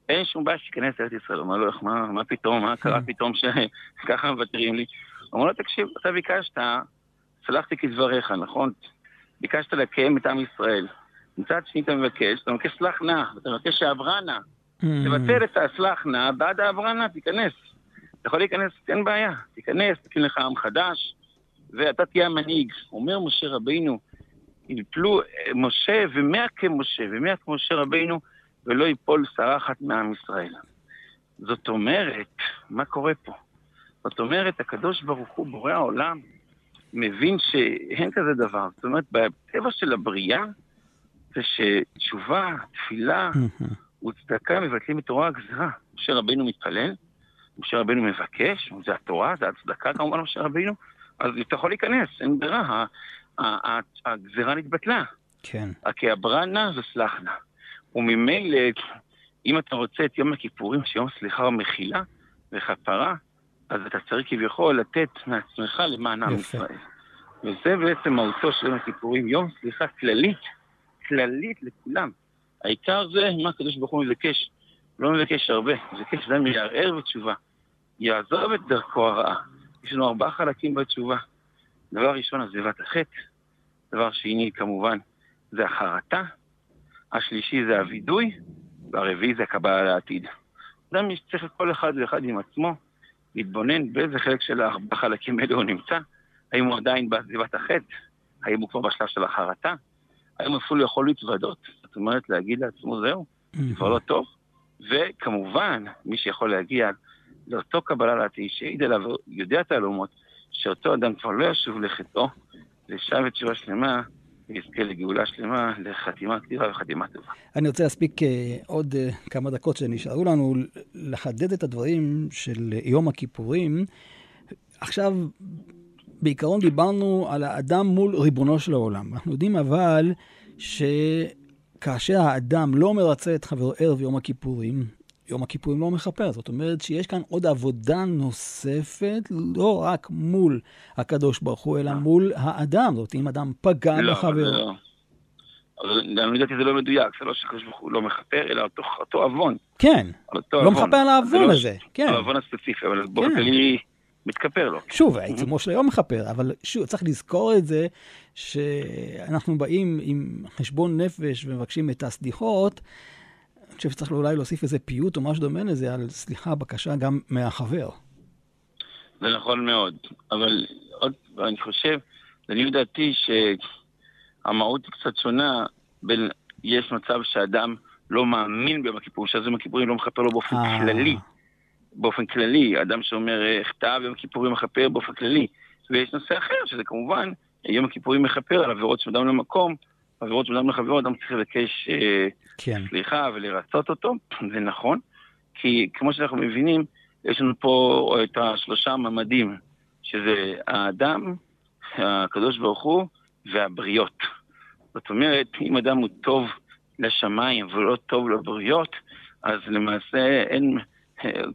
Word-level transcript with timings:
אין 0.09 0.25
שום 0.25 0.45
בעיה 0.45 0.59
שתיכנס 0.59 0.95
לארץ 1.01 1.13
ישראל. 1.13 1.39
הוא 1.39 1.47
אומר 1.47 1.57
לו, 1.57 1.73
מה, 1.83 2.07
מה 2.07 2.25
פתאום, 2.25 2.63
מה 2.63 2.77
קרה 2.77 3.01
פתאום 3.09 3.33
שככה 3.35 4.31
מוותרים 4.33 4.75
לי? 4.75 4.85
הוא 5.21 5.41
אומר 5.41 5.45
לו, 5.45 5.53
תקשיב, 5.53 5.89
אתה 6.01 6.13
ביקשת, 6.13 6.59
סלחתי 7.47 7.77
כדבריך, 7.77 8.31
נכון? 8.31 8.73
ביקשת 9.41 9.73
לקיים 9.73 10.17
את 10.17 10.27
עם 10.27 10.41
ישראל. 10.41 10.87
מצד 11.39 11.61
שני 11.67 11.81
אתה 11.81 11.95
מבקש, 11.95 12.43
אתה 12.43 12.53
מבקש 12.53 12.79
סלח 12.79 13.03
נא, 13.03 13.23
אתה 13.43 13.51
מבקש 13.51 13.79
שעברה 13.79 14.21
נא. 14.21 14.39
Mm. 14.83 14.87
תבטל 15.05 15.45
את 15.45 15.57
הסלח 15.57 16.07
נא, 16.07 16.31
בעד 16.31 16.61
העברה 16.61 16.93
נא, 16.93 17.09
תיכנס. 17.09 17.53
אתה 18.27 18.31
יכול 18.31 18.41
להיכנס, 18.41 18.73
אין 18.89 19.05
בעיה. 19.05 19.33
תיכנס, 19.55 19.99
תקים 20.03 20.23
לך 20.23 20.39
עם 20.39 20.57
חדש, 20.57 21.15
ואתה 21.71 22.07
תהיה 22.07 22.27
המנהיג. 22.27 22.73
אומר 22.93 23.21
משה 23.21 23.47
רבינו, 23.49 23.99
יפלו 24.69 25.21
אה, 25.21 25.27
משה 25.55 26.05
ומאה 26.15 26.47
כמשה, 26.57 27.03
ומאה 27.11 27.37
כמשה 27.37 27.75
רבינו, 27.75 28.21
ולא 28.67 28.85
ייפול 28.85 29.25
שרה 29.37 29.57
אחת 29.57 29.81
מעם 29.81 30.13
ישראל. 30.13 30.55
זאת 31.39 31.69
אומרת, 31.69 32.37
מה 32.71 32.85
קורה 32.85 33.15
פה? 33.15 33.33
זאת 34.05 34.21
אומרת, 34.21 34.61
הקדוש 34.61 35.03
ברוך 35.03 35.29
הוא, 35.35 35.47
בורא 35.47 35.73
העולם, 35.73 36.21
מבין 36.93 37.39
שאין 37.39 38.11
כזה 38.11 38.35
דבר. 38.35 38.69
זאת 38.77 38.85
אומרת, 38.85 39.05
בטבע 39.13 39.71
של 39.71 39.93
הבריאה, 39.93 40.45
זה 41.35 41.41
שתשובה, 41.43 42.55
תפילה 42.73 43.31
וצדקה 44.09 44.61
מבטלים 44.61 44.99
את 44.99 45.07
תורה 45.07 45.27
הגזרה. 45.27 45.71
משה 45.95 46.15
רבינו 46.15 46.45
מתפלל, 46.45 46.95
משה 47.59 47.79
רבינו 47.79 48.03
מבקש, 48.03 48.73
זה 48.87 48.95
התורה, 48.95 49.35
זה 49.41 49.49
הצדקה 49.49 49.93
כמובן, 49.93 50.21
משה 50.21 50.41
רבינו, 50.41 50.73
אז 51.19 51.31
אתה 51.41 51.55
יכול 51.55 51.71
להיכנס, 51.71 52.09
אין 52.21 52.39
ברירה, 52.39 52.87
הגזרה 54.07 54.55
נתבטלה. 54.55 55.05
כן. 55.43 55.69
כי 55.97 56.11
הברנה 56.11 56.71
וסלחנה. 56.77 57.33
וממילא, 57.95 58.59
אם 59.47 59.59
אתה 59.59 59.77
רוצה 59.77 60.05
את 60.05 60.19
יום 60.19 60.33
הכיפורים, 60.33 60.85
שיום 60.85 61.09
סליחה 61.19 61.45
ומחילה 61.45 62.03
וכפרה, 62.53 63.15
אז 63.69 63.81
אתה 63.87 63.99
צריך 64.09 64.27
כביכול 64.31 64.81
לתת 64.81 65.09
מעצמך 65.27 65.83
למען 65.89 66.23
עם 66.23 66.35
ישראל. 66.35 66.77
וזה 67.45 67.77
בעצם 67.77 68.13
מהותו 68.13 68.53
של 68.53 68.67
יום 68.67 68.77
הכיפורים, 68.77 69.29
יום 69.29 69.49
סליחה 69.61 69.87
כללית 69.87 70.39
כללית 71.09 71.63
לכולם. 71.63 72.11
העיקר 72.65 73.09
זה 73.09 73.31
מה 73.43 73.51
הקדוש 73.51 73.77
ברוך 73.77 73.91
הוא 73.91 74.05
מבקש. 74.05 74.51
לא 74.99 75.13
מבקש 75.13 75.51
הרבה, 75.51 75.73
מבקש 75.93 76.29
אדם 76.29 76.47
יערער 76.47 76.95
בתשובה. 76.99 77.35
יעזוב 78.01 78.53
את 78.53 78.61
דרכו 78.69 79.07
הרעה. 79.07 79.43
יש 79.85 79.93
לנו 79.93 80.09
ארבעה 80.09 80.31
חלקים 80.31 80.75
בתשובה. 80.75 81.17
דבר 81.93 82.15
ראשון, 82.15 82.41
עזיבת 82.41 82.81
החטא. 82.81 83.19
דבר 83.93 84.11
שני, 84.13 84.51
כמובן, 84.55 84.99
זה 85.51 85.65
החרטה. 85.65 86.23
השלישי 87.13 87.65
זה 87.67 87.79
הווידוי, 87.79 88.39
והרביעי 88.93 89.35
זה 89.35 89.43
הקבלה 89.43 89.83
לעתיד. 89.83 90.27
אדם 90.93 91.09
צריך 91.31 91.45
כל 91.57 91.71
אחד 91.71 91.93
ואחד 92.01 92.25
עם 92.25 92.39
עצמו 92.39 92.75
להתבונן 93.35 93.93
באיזה 93.93 94.19
חלק 94.19 94.43
של 94.43 94.61
הארבעה 94.61 95.01
חלקים 95.01 95.39
האלה 95.39 95.55
הוא 95.55 95.65
נמצא. 95.65 95.99
האם 96.53 96.65
הוא 96.65 96.77
עדיין 96.77 97.09
בעזיבת 97.09 97.55
החטא? 97.55 97.95
האם 98.45 98.61
הוא 98.61 98.69
כבר 98.69 98.81
בשלב 98.81 99.07
של 99.09 99.25
החרטה? 99.25 99.75
היום 100.39 100.57
אפילו 100.57 100.85
יכול 100.85 101.07
להתוודות. 101.07 101.59
זאת 101.83 101.97
אומרת, 101.97 102.29
להגיד 102.29 102.59
לעצמו, 102.59 103.01
זהו, 103.01 103.27
זה 103.53 103.75
כבר 103.77 103.89
לא 103.89 103.99
טוב. 103.99 104.27
וכמובן, 104.81 105.85
מי 106.05 106.17
שיכול 106.17 106.51
להגיע 106.51 106.91
לאותו 107.49 107.83
קבלה 107.83 108.15
לעתיד, 108.15 108.51
שהעיד 108.51 108.83
עליו, 108.83 109.01
יודע 109.29 109.61
את 109.61 109.73
העלומות, 109.73 110.11
שאותו 110.51 110.95
אדם 110.95 111.15
כבר 111.15 111.31
לא 111.31 111.51
ישוב 111.51 111.81
לחטאו, 111.81 112.29
ושב 112.89 113.29
תשובה 113.29 113.55
שלמה, 113.55 114.03
ויזכה 114.49 114.83
לגאולה 114.83 115.27
שלמה, 115.27 115.75
לחתימה 115.79 116.41
כתיבה 116.41 116.71
וחתימה 116.71 117.09
טובה. 117.09 117.33
אני 117.57 117.69
רוצה 117.69 117.83
להספיק 117.83 118.23
uh, 118.23 118.25
עוד 118.67 118.95
uh, 118.95 119.31
כמה 119.31 119.51
דקות 119.51 119.77
שנשארו 119.77 120.25
לנו, 120.25 120.55
לחדד 120.95 121.53
את 121.53 121.63
הדברים 121.63 122.29
של 122.31 122.73
יום 122.85 123.09
הכיפורים. 123.09 123.85
עכשיו, 124.81 125.13
בעיקרון 126.23 126.61
דיברנו 126.61 127.27
על 127.31 127.45
האדם 127.45 127.87
מול 127.87 128.17
ריבונו 128.17 128.59
של 128.59 128.73
העולם. 128.73 129.15
אנחנו 129.15 129.33
יודעים 129.33 129.57
אבל 129.57 130.13
שכאשר 131.77 132.21
האדם 132.21 132.75
לא 132.75 132.95
מרצה 132.95 133.35
את 133.35 133.45
חברו 133.45 133.73
ערב 133.79 134.01
יום 134.01 134.17
הכיפורים, 134.17 134.85
יום 135.29 135.43
הכיפורים 135.43 135.81
לא 135.81 135.91
מכפר. 135.91 136.33
זאת 136.33 136.49
אומרת 136.49 136.81
שיש 136.81 137.07
כאן 137.07 137.21
עוד 137.29 137.47
עבודה 137.47 138.05
נוספת, 138.05 139.23
לא 139.57 139.83
רק 139.83 140.07
מול 140.11 140.61
הקדוש 140.97 141.41
ברוך 141.41 141.61
הוא, 141.61 141.79
אלא 141.79 141.95
מול 141.95 142.33
האדם. 142.37 142.89
זאת 142.89 142.97
אומרת, 142.97 143.15
אם 143.15 143.29
אדם 143.29 143.53
פגע 143.61 144.01
לא, 144.01 144.13
בחברו. 144.13 144.35
לא. 144.35 144.73
אבל 145.83 146.01
אני 146.01 146.39
לדעתי 146.39 146.57
זה 146.59 146.65
לא 146.65 146.75
מדויק, 146.75 147.09
זה 147.21 147.25
לא 147.25 147.35
שקדוש 147.35 147.65
ברוך 147.65 147.79
הוא 147.81 147.93
לא 147.93 148.03
מכפר, 148.03 148.43
אלא 148.51 148.63
אותו, 149.01 149.23
עוון. 149.23 149.57
כן, 149.79 150.07
לא. 150.53 150.71
מכפר 150.71 150.97
על 150.97 151.09
העוון 151.09 151.49
לא 151.49 151.53
הזה, 151.53 151.77
כן. 151.95 152.09
העוון 152.09 152.37
הספציפי, 152.37 152.87
אבל 152.87 153.07
באופן 153.07 153.31
כן. 153.31 153.37
כללי 153.37 153.79
מתכפר 154.27 154.69
לו. 154.69 154.81
שוב, 154.91 155.17
העיצומו 155.17 155.59
של 155.59 155.71
היום 155.71 155.87
מכפר, 155.87 156.31
אבל 156.31 156.53
שוב, 156.63 156.87
צריך 156.87 157.03
לזכור 157.03 157.55
את 157.55 157.67
זה 157.67 157.87
שאנחנו 158.35 159.59
באים 159.59 159.99
עם 160.03 160.45
חשבון 160.57 161.01
נפש 161.01 161.45
ומבקשים 161.45 161.91
את 161.91 162.03
הסליחות. 162.03 162.81
אני 163.69 163.77
חושב 163.77 163.91
שצריך 163.91 164.11
אולי 164.11 164.37
להוסיף 164.37 164.63
איזה 164.63 164.79
פיוט 164.79 165.17
או 165.17 165.23
משהו 165.23 165.41
דומה 165.41 165.65
לזה 165.65 165.95
על 165.95 166.09
סליחה, 166.09 166.55
בקשה 166.55 166.97
גם 166.97 167.21
מהחבר. 167.31 167.89
זה 169.21 169.27
נכון 169.37 169.67
מאוד, 169.67 169.95
אבל 170.33 170.67
עוד, 170.93 171.13
אני 171.39 171.61
חושב, 171.61 171.99
לעניות 172.49 172.73
דעתי 172.73 173.13
שהמהות 173.15 174.85
היא 174.85 174.93
קצת 174.93 175.17
שונה 175.17 175.67
בין, 176.03 176.29
יש 176.65 176.93
מצב 176.93 177.21
שאדם 177.23 177.75
לא 178.11 178.27
מאמין 178.27 178.83
ביום 178.83 178.97
הכיפורים, 178.97 179.29
שאז 179.29 179.45
יום 179.45 179.55
הכיפורים 179.55 179.89
לא 179.89 179.95
מכפר 179.95 180.23
לו 180.23 180.31
באופן 180.31 180.57
אה. 180.57 180.79
כללי. 180.81 181.17
באופן 181.97 182.27
כללי, 182.27 182.83
אדם 182.83 183.03
שאומר 183.03 183.47
אה, 183.47 183.65
חטא 183.65 183.99
ביום 183.99 184.13
הכיפורים 184.13 184.53
מכפר 184.53 184.89
באופן 184.89 185.13
כללי. 185.13 185.47
ויש 185.91 186.13
נושא 186.13 186.39
אחר, 186.39 186.55
שזה 186.67 186.83
כמובן, 186.85 187.33
יום 187.69 187.85
הכיפורים 187.85 188.23
מכפר 188.23 188.65
על 188.65 188.71
עבירות 188.71 189.01
של 189.01 189.11
אדם 189.11 189.27
למקום, 189.27 189.75
עבירות 190.21 190.47
של 190.47 190.57
אדם 190.57 190.69
לחברו, 190.69 190.99
אדם 190.99 191.15
צריך 191.15 191.33
לבקש 191.33 191.89
אה, 191.91 192.29
כן. 192.59 192.83
סליחה 192.89 193.29
ולרצות 193.35 193.91
אותו, 193.91 194.15
זה 194.53 194.61
נכון, 194.61 194.99
כי 195.55 195.89
כמו 195.95 196.13
שאנחנו 196.13 196.37
מבינים, 196.37 196.85
יש 197.25 197.41
לנו 197.41 197.53
פה 197.61 198.17
את 198.25 198.37
השלושה 198.37 198.97
ממדים, 198.97 199.57
שזה 200.03 200.55
האדם, 200.67 201.35
הקדוש 201.99 202.59
ברוך 202.59 202.83
הוא 202.83 203.07
והבריות. 203.53 204.19
זאת 204.95 205.11
אומרת, 205.11 205.47
אם 205.61 205.77
אדם 205.77 205.97
הוא 205.97 206.09
טוב 206.23 206.49
לשמיים 206.99 207.67
ולא 207.67 207.97
טוב 207.97 208.31
לבריות, 208.31 208.97
אז 209.43 209.61
למעשה 209.67 210.43
אין, 210.43 210.79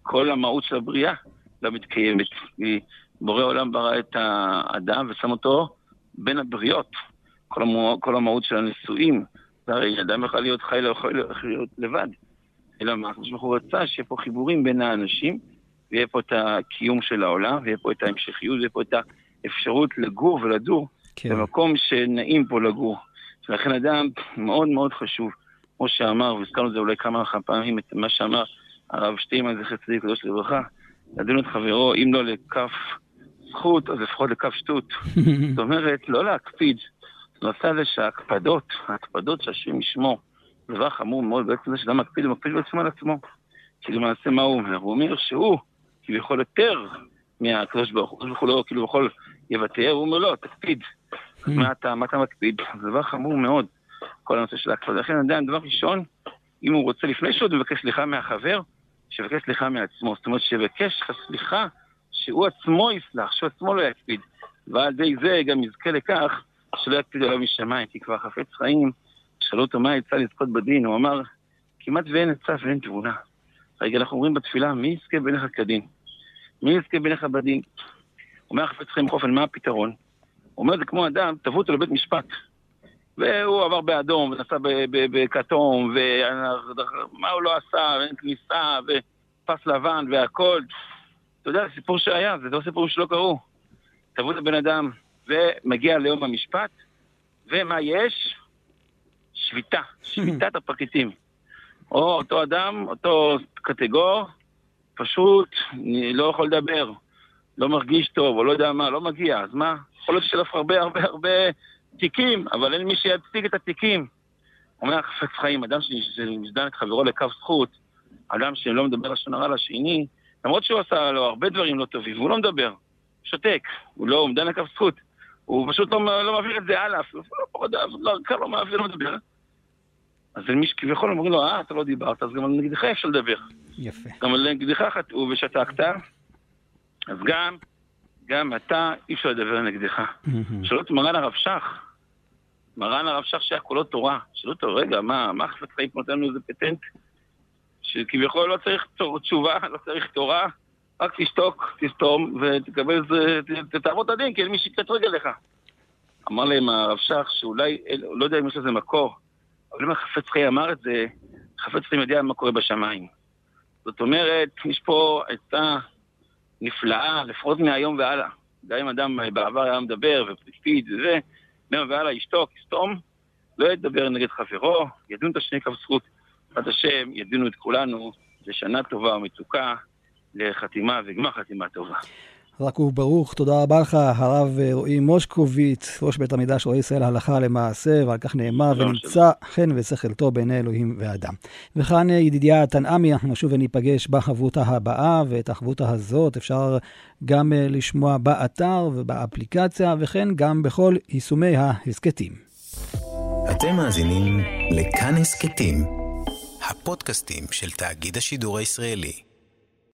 כל 0.02 0.32
המהות 0.32 0.64
של 0.64 0.76
הבריאה 0.76 1.14
לא 1.62 1.72
מתקיימת. 1.72 2.28
כי 2.56 2.80
בורא 3.22 3.44
עולם 3.44 3.72
ברא 3.72 4.00
את 4.00 4.16
האדם 4.16 5.08
ושם 5.10 5.32
אותו 5.32 5.70
בין 6.14 6.38
הבריות. 6.38 6.92
כל, 7.48 7.62
המו, 7.62 7.98
כל 8.02 8.16
המהות 8.16 8.44
של 8.44 8.58
הנישואים, 8.58 9.26
הרי 9.68 10.02
אדם 10.02 10.24
יכול 10.24 10.40
להיות 10.40 10.62
חי, 10.62 10.82
לא 10.82 10.90
יכול 10.90 11.28
להיות 11.44 11.70
לבד. 11.78 12.08
אלא 12.82 12.96
מה, 12.96 13.10
הקדוש 13.10 13.30
ברוך 13.30 13.42
הוא 13.42 13.56
רצה 13.56 13.88
שיהיה 13.88 14.06
פה 14.06 14.16
חיבורים 14.20 14.64
בין 14.64 14.82
האנשים, 14.82 15.40
ויהיה 15.92 16.08
פה 16.08 16.20
את 16.20 16.34
הקיום 16.36 17.02
של 17.02 17.24
העולם, 17.24 17.60
ויהיה 17.64 17.78
פה 17.78 17.92
את 17.92 18.04
ההמשכיות, 18.04 18.58
ויהיה 18.58 18.70
פה 18.70 18.82
את 18.82 18.94
האפשרות 19.44 19.98
לגור 19.98 20.40
ולדור 20.44 20.88
כן. 21.16 21.30
במקום 21.30 21.74
שנעים 21.76 22.46
פה 22.46 22.62
לגור. 22.62 22.98
ולכן 23.50 23.72
אדם 23.72 24.08
מאוד 24.38 24.68
מאוד 24.68 24.94
חשוב, 24.94 25.32
כמו 25.78 25.88
שאמר, 25.90 26.36
והזכרנו 26.36 26.68
את 26.68 26.74
זה 26.74 26.80
אולי 26.80 26.98
כמה 26.98 27.24
פעמים, 27.46 27.80
את 27.80 27.94
מה 27.94 28.10
שאמר 28.10 28.44
הרב 28.92 29.18
שטיימן, 29.18 29.64
זכר 29.64 29.76
צדיק 29.86 30.02
קדוש 30.02 30.26
לברכה, 30.26 30.62
לדון 31.18 31.40
את 31.40 31.46
חברו, 31.46 31.94
אם 31.96 32.14
לא 32.14 32.24
לכף 32.24 32.72
זכות, 33.50 33.90
אז 33.90 34.00
לפחות 34.00 34.30
לכף 34.32 34.54
שטות. 34.54 34.86
זאת 35.50 35.60
אומרת, 35.60 36.10
לא 36.10 36.26
להקפיד. 36.26 36.78
הנושא 37.42 37.68
הזה 37.68 37.86
שההקפדות, 37.86 38.64
ההקפדות 38.88 39.42
שהשם 39.42 39.80
ישמור, 39.80 40.20
דבר 40.70 40.90
חמור 40.90 41.24
מאוד 41.24 41.48
בעצם 41.48 41.72
זה 41.72 41.78
שאדם 41.78 41.98
מקפיד, 41.98 42.26
הוא 42.26 42.32
מקפיד 42.32 42.54
בעצמו 42.54 42.82
על 42.82 42.88
עצמו. 42.88 43.20
כי 43.82 43.92
למעשה 43.92 44.30
מה 44.30 44.42
הוא 44.42 44.56
אומר? 44.56 44.76
הוא 44.76 44.92
אומר 44.92 45.16
שהוא 45.18 45.58
כביכול 46.04 46.40
יותר 46.40 46.86
מהקדוש 47.42 47.92
ברוך 47.92 48.10
הוא, 48.10 48.20
הקדוש 48.20 48.30
ברוך 48.30 48.42
הוא 48.42 48.50
לא 48.50 48.64
כאילו 48.68 48.84
יכול 48.84 49.10
יוותר, 49.50 49.90
הוא 49.90 50.02
אומר 50.02 50.18
לא, 50.18 50.36
תקפיד. 50.42 50.80
מה 51.48 51.72
אתה, 51.72 51.96
מה 51.96 52.06
אתה 52.06 52.18
מקפיד? 52.18 52.62
זה 52.82 52.90
דבר 52.90 53.02
חמור 53.02 53.38
מאוד, 53.38 53.66
כל 54.24 54.38
הנושא 54.38 54.58
של 54.58 54.72
ההקפדה. 54.72 55.00
לכן 55.00 55.18
אדם, 55.18 55.46
דבר 55.46 55.58
ראשון, 55.58 56.04
אם 56.64 56.74
הוא 56.74 56.84
רוצה, 56.84 57.08
לפני 57.08 57.34
שהוא 57.34 57.50
מבקש 57.52 57.82
סליחה 57.82 58.06
מהחבר, 58.06 58.62
שיבקש 59.12 59.44
סליחה 59.46 59.70
מעצמו. 59.70 60.16
זאת 60.16 60.26
אומרת, 60.26 60.42
שיבקש 60.42 61.02
סליחה 61.28 61.68
שהוא 62.12 62.48
עצמו 62.48 62.92
יסלח, 62.92 63.32
שהוא 63.32 63.48
עצמו 63.48 63.74
לא 63.74 63.82
יקפיד. 63.82 64.20
ועל 64.68 64.94
ידי 64.94 65.16
זה 65.22 65.42
גם 65.46 65.64
יזכה 65.64 65.92
לכך 65.92 66.44
שלא 66.76 66.98
יקפיד 67.00 67.24
עליו 67.24 67.40
משמיים, 67.40 67.88
כי 67.88 68.00
כבר 68.00 68.18
חפץ 68.18 68.54
חיים, 68.54 68.92
שאלו 69.40 69.62
אותו 69.62 69.80
מה 69.80 69.96
יצא 69.96 70.16
לזכות 70.16 70.54
בדין, 70.54 70.86
הוא 70.86 70.96
אמר, 70.96 71.22
כמעט 71.80 72.06
ואין 72.14 72.30
עצה 72.30 72.56
ואין 72.66 72.80
תבונה. 72.80 73.14
רגע, 73.82 73.98
אנחנו 73.98 74.18
אומרים 74.18 74.34
בתפילה, 74.34 74.74
מי 74.74 74.88
יזכה 74.88 75.20
בעיניך 75.20 75.44
כדין? 75.54 75.82
מי 76.64 76.72
יזכה 76.72 77.00
בעיניך 77.00 77.24
בדין? 77.24 77.62
אומר 78.52 78.68
חפץ 78.68 78.88
חיים 78.88 79.10
חופן, 79.10 79.32
מה 79.32 79.44
הפתרון? 79.44 79.94
הוא 80.56 80.66
אומר, 80.66 80.78
זה 80.78 80.86
כמו 80.86 81.08
אדם, 81.08 81.36
תבוא 81.44 81.58
אותו 81.58 81.74
לבית 81.74 81.92
משפט. 81.92 82.26
והוא 83.18 83.66
עבר 83.66 83.82
באדום, 83.82 84.32
ונסע 84.32 84.58
בכתום, 84.92 85.96
ומה 85.96 87.30
הוא 87.30 87.42
לא 87.42 87.58
עשה, 87.58 87.98
ואין 88.00 88.16
כניסה, 88.18 88.80
ופס 88.84 89.68
לבן 89.68 90.06
והכל. 90.12 90.62
אתה 91.42 91.50
יודע, 91.50 91.66
סיפור 91.76 91.98
שהיה, 91.98 92.38
זה 92.38 92.50
לא 92.50 92.62
סיפורים 92.64 92.90
שלא 92.90 93.06
קרו. 93.06 93.40
תבוא 94.16 94.32
את 94.32 94.38
הבן 94.38 94.54
אדם, 94.54 94.92
ומגיע 95.28 95.98
ליום 95.98 96.24
המשפט, 96.24 96.72
ומה 97.48 97.82
יש? 97.82 98.36
שביתה, 99.34 99.82
שביתת 100.04 100.56
הפרקליטים. 100.56 101.12
או 101.92 102.14
אותו 102.14 102.44
אדם, 102.44 102.86
אותו 102.88 103.38
קטגור, 103.54 104.26
פשוט 104.96 105.50
לא 106.14 106.30
יכול 106.30 106.48
לדבר, 106.48 106.92
לא 107.58 107.70
מרגיש 107.70 108.08
טוב, 108.08 108.38
או 108.38 108.44
לא 108.44 108.52
יודע 108.52 108.74
מה, 108.74 108.90
לא 108.90 109.02
מגיע, 109.02 109.40
אז 109.40 109.54
מה? 109.54 109.76
יכול 110.02 110.16
להיות 110.16 110.34
לך 110.34 110.56
הרבה 110.56 110.82
הרבה 110.82 111.04
הרבה 111.04 111.30
תיקים, 112.00 112.46
אבל 112.54 112.74
אין 112.74 112.84
מי 112.88 112.96
שיציג 112.96 113.46
את 113.46 113.54
התיקים. 113.54 114.08
אומר 114.82 115.02
חפץ 115.02 115.30
חיים, 115.42 115.64
אדם 115.64 115.80
שמזדן 115.82 116.68
את 116.68 116.76
חברו 116.76 117.04
לקו 117.04 117.28
זכות, 117.30 117.70
אדם 118.30 118.56
שלא 118.56 118.84
מדבר 118.84 119.10
לשון 119.10 119.34
הרע 119.34 119.48
לשני, 119.48 120.06
למרות 120.46 120.64
שהוא 120.64 120.80
עשה 120.80 121.12
לו 121.12 121.24
הרבה 121.24 121.50
דברים 121.50 121.80
לא 121.80 121.86
טובים, 121.86 122.18
והוא 122.18 122.30
לא 122.30 122.38
מדבר, 122.38 122.74
שותק, 123.24 123.68
הוא 123.94 124.08
לא 124.08 124.16
עומדן 124.16 124.48
לקו 124.48 124.62
זכות. 124.74 124.94
הוא 125.46 125.72
פשוט 125.74 125.92
לא, 125.92 126.24
לא 126.24 126.34
מעביר 126.34 126.58
את 126.58 126.66
זה 126.66 126.80
הלאה, 126.80 127.00
אפילו 127.00 127.24
לא, 127.62 127.68
לא, 127.72 128.18
לא, 128.30 128.40
לא 128.40 128.48
מעביר, 128.48 128.78
לא 128.78 128.84
מדבר. 128.84 129.16
אז 130.36 130.44
מי 130.50 130.68
שכביכול 130.68 131.12
אומרים 131.12 131.32
לו, 131.32 131.44
אה, 131.44 131.62
אתה 131.62 131.74
לא 131.74 131.84
דיברת, 131.84 132.24
אז 132.24 132.30
גם 132.34 132.46
על 132.46 132.52
נגדך 132.52 132.84
אפשר 132.84 133.08
לדבר. 133.08 133.38
יפה. 133.78 134.10
גם 134.22 134.34
על 134.34 134.54
נגדך 134.54 134.82
חטאו 134.94 135.28
ושתקת, 135.32 135.80
אז 137.08 137.18
גם, 137.24 137.58
גם 138.26 138.56
אתה, 138.56 138.94
אי 139.10 139.14
אפשר 139.14 139.30
לדבר 139.30 139.62
נגדך. 139.62 140.02
שאלו 140.64 140.82
את 140.82 140.92
מרן 140.92 141.16
הרב 141.16 141.34
שך, 141.36 141.80
מרן 142.78 143.08
הרב 143.08 143.24
שך 143.24 143.42
שהיה 143.42 143.62
כולו 143.62 143.84
תורה, 143.84 144.20
שאלו 144.34 144.54
אותו, 144.54 144.76
רגע, 144.76 145.02
מה, 145.02 145.34
מה 145.34 145.48
חפץ 145.48 145.70
חיים 145.76 145.90
נותן 145.96 146.12
לנו 146.12 146.28
איזה 146.28 146.40
פטנט? 146.48 146.80
שכביכול 147.82 148.50
לא 148.50 148.58
צריך 148.58 148.88
תשובה, 149.22 149.58
לא 149.70 149.78
צריך 149.86 150.08
תורה, 150.08 150.48
רק 151.02 151.14
תשתוק, 151.18 151.78
תסתום, 151.80 152.42
ותקבל 152.42 153.04
איזה, 153.04 153.40
תעבוד 153.84 154.10
את 154.10 154.20
הדין, 154.20 154.34
כי 154.34 154.44
אין 154.44 154.52
מי 154.52 154.60
שיקטרג 154.60 155.06
לך. 155.06 155.30
אמר 156.32 156.44
להם 156.44 156.70
הרב 156.70 156.98
שך 156.98 157.28
שאולי, 157.30 157.78
לא 158.20 158.26
יודע 158.26 158.40
אם 158.40 158.48
יש 158.48 158.58
לזה 158.58 158.72
מקור, 158.72 159.16
אבל 159.74 159.86
אם 159.86 159.92
החפץ 159.92 160.30
חיים 160.30 160.48
אמר 160.48 160.72
את 160.72 160.80
זה, 160.80 161.06
חפץ 161.60 161.84
חיים 161.84 162.02
יודע 162.02 162.22
מה 162.22 162.34
קורה 162.34 162.52
בשמיים. 162.52 163.08
זאת 163.86 164.02
אומרת, 164.02 164.50
יש 164.66 164.82
פה 164.86 165.24
עצה 165.28 165.78
נפלאה, 166.62 167.24
לפחות 167.24 167.60
מהיום 167.60 167.98
והלאה. 167.98 168.30
גם 168.68 168.78
אם 168.78 168.88
אדם 168.88 169.20
בעבר 169.34 169.62
היה 169.62 169.80
מדבר 169.80 170.26
ופליפיד 170.32 170.90
וזה, 170.92 171.20
מהיום 171.72 171.90
והלאה 171.90 172.14
ישתוק, 172.14 172.50
יסתום, 172.60 173.00
לא 173.58 173.72
ידבר 173.72 174.10
נגד 174.10 174.30
חברו, 174.30 174.88
ידון 175.10 175.32
את 175.32 175.38
השני 175.38 175.62
כף 175.62 175.72
זכות. 175.82 176.04
בעזרת 176.50 176.68
השם, 176.68 177.12
ידונו 177.14 177.48
את 177.48 177.56
כולנו 177.56 178.12
לשנה 178.48 178.84
טובה 178.84 179.16
ומתוקה, 179.16 179.76
לחתימה 180.36 181.02
וגמר 181.06 181.32
חתימה 181.32 181.70
טובה. 181.70 181.96
רק 182.62 182.80
וברוך, 182.80 183.34
תודה 183.34 183.62
רבה 183.62 183.80
לך, 183.80 183.94
הרב 183.94 184.60
רועי 184.72 185.00
מושקוביץ, 185.00 186.00
ראש 186.02 186.18
בית 186.18 186.34
המקדש 186.34 186.66
רועי 186.66 186.80
ישראל 186.80 187.04
הלכה 187.04 187.40
למעשה, 187.40 188.04
ועל 188.08 188.18
כך 188.18 188.36
נאמר, 188.36 188.74
ונמצא 188.78 189.32
חן 189.54 189.70
ושכל 189.76 190.14
טוב 190.14 190.34
בעיני 190.34 190.60
אלוהים 190.60 190.96
ואדם. 191.00 191.34
וכאן 191.76 192.10
ידידיה 192.10 192.68
תנעמי, 192.68 193.14
אנחנו 193.14 193.30
נשוב 193.30 193.54
וניפגש 193.54 194.08
בחברותה 194.08 194.62
הבאה, 194.62 195.24
ואת 195.30 195.50
החברותה 195.50 195.90
הזאת 195.90 196.38
אפשר 196.38 196.78
גם 197.26 197.54
לשמוע 197.56 198.18
באתר 198.18 198.90
ובאפליקציה, 198.94 199.96
וכן 200.00 200.28
גם 200.36 200.64
בכל 200.64 200.96
יישומי 201.10 201.56
ההסכתים. 201.56 202.32
אתם 203.52 203.76
מאזינים 203.76 204.40
לכאן 204.72 205.16
הסכתים, 205.18 205.86
הפודקאסטים 206.70 207.44
של 207.52 207.72
תאגיד 207.72 208.18
השידור 208.18 208.58
הישראלי. 208.58 209.31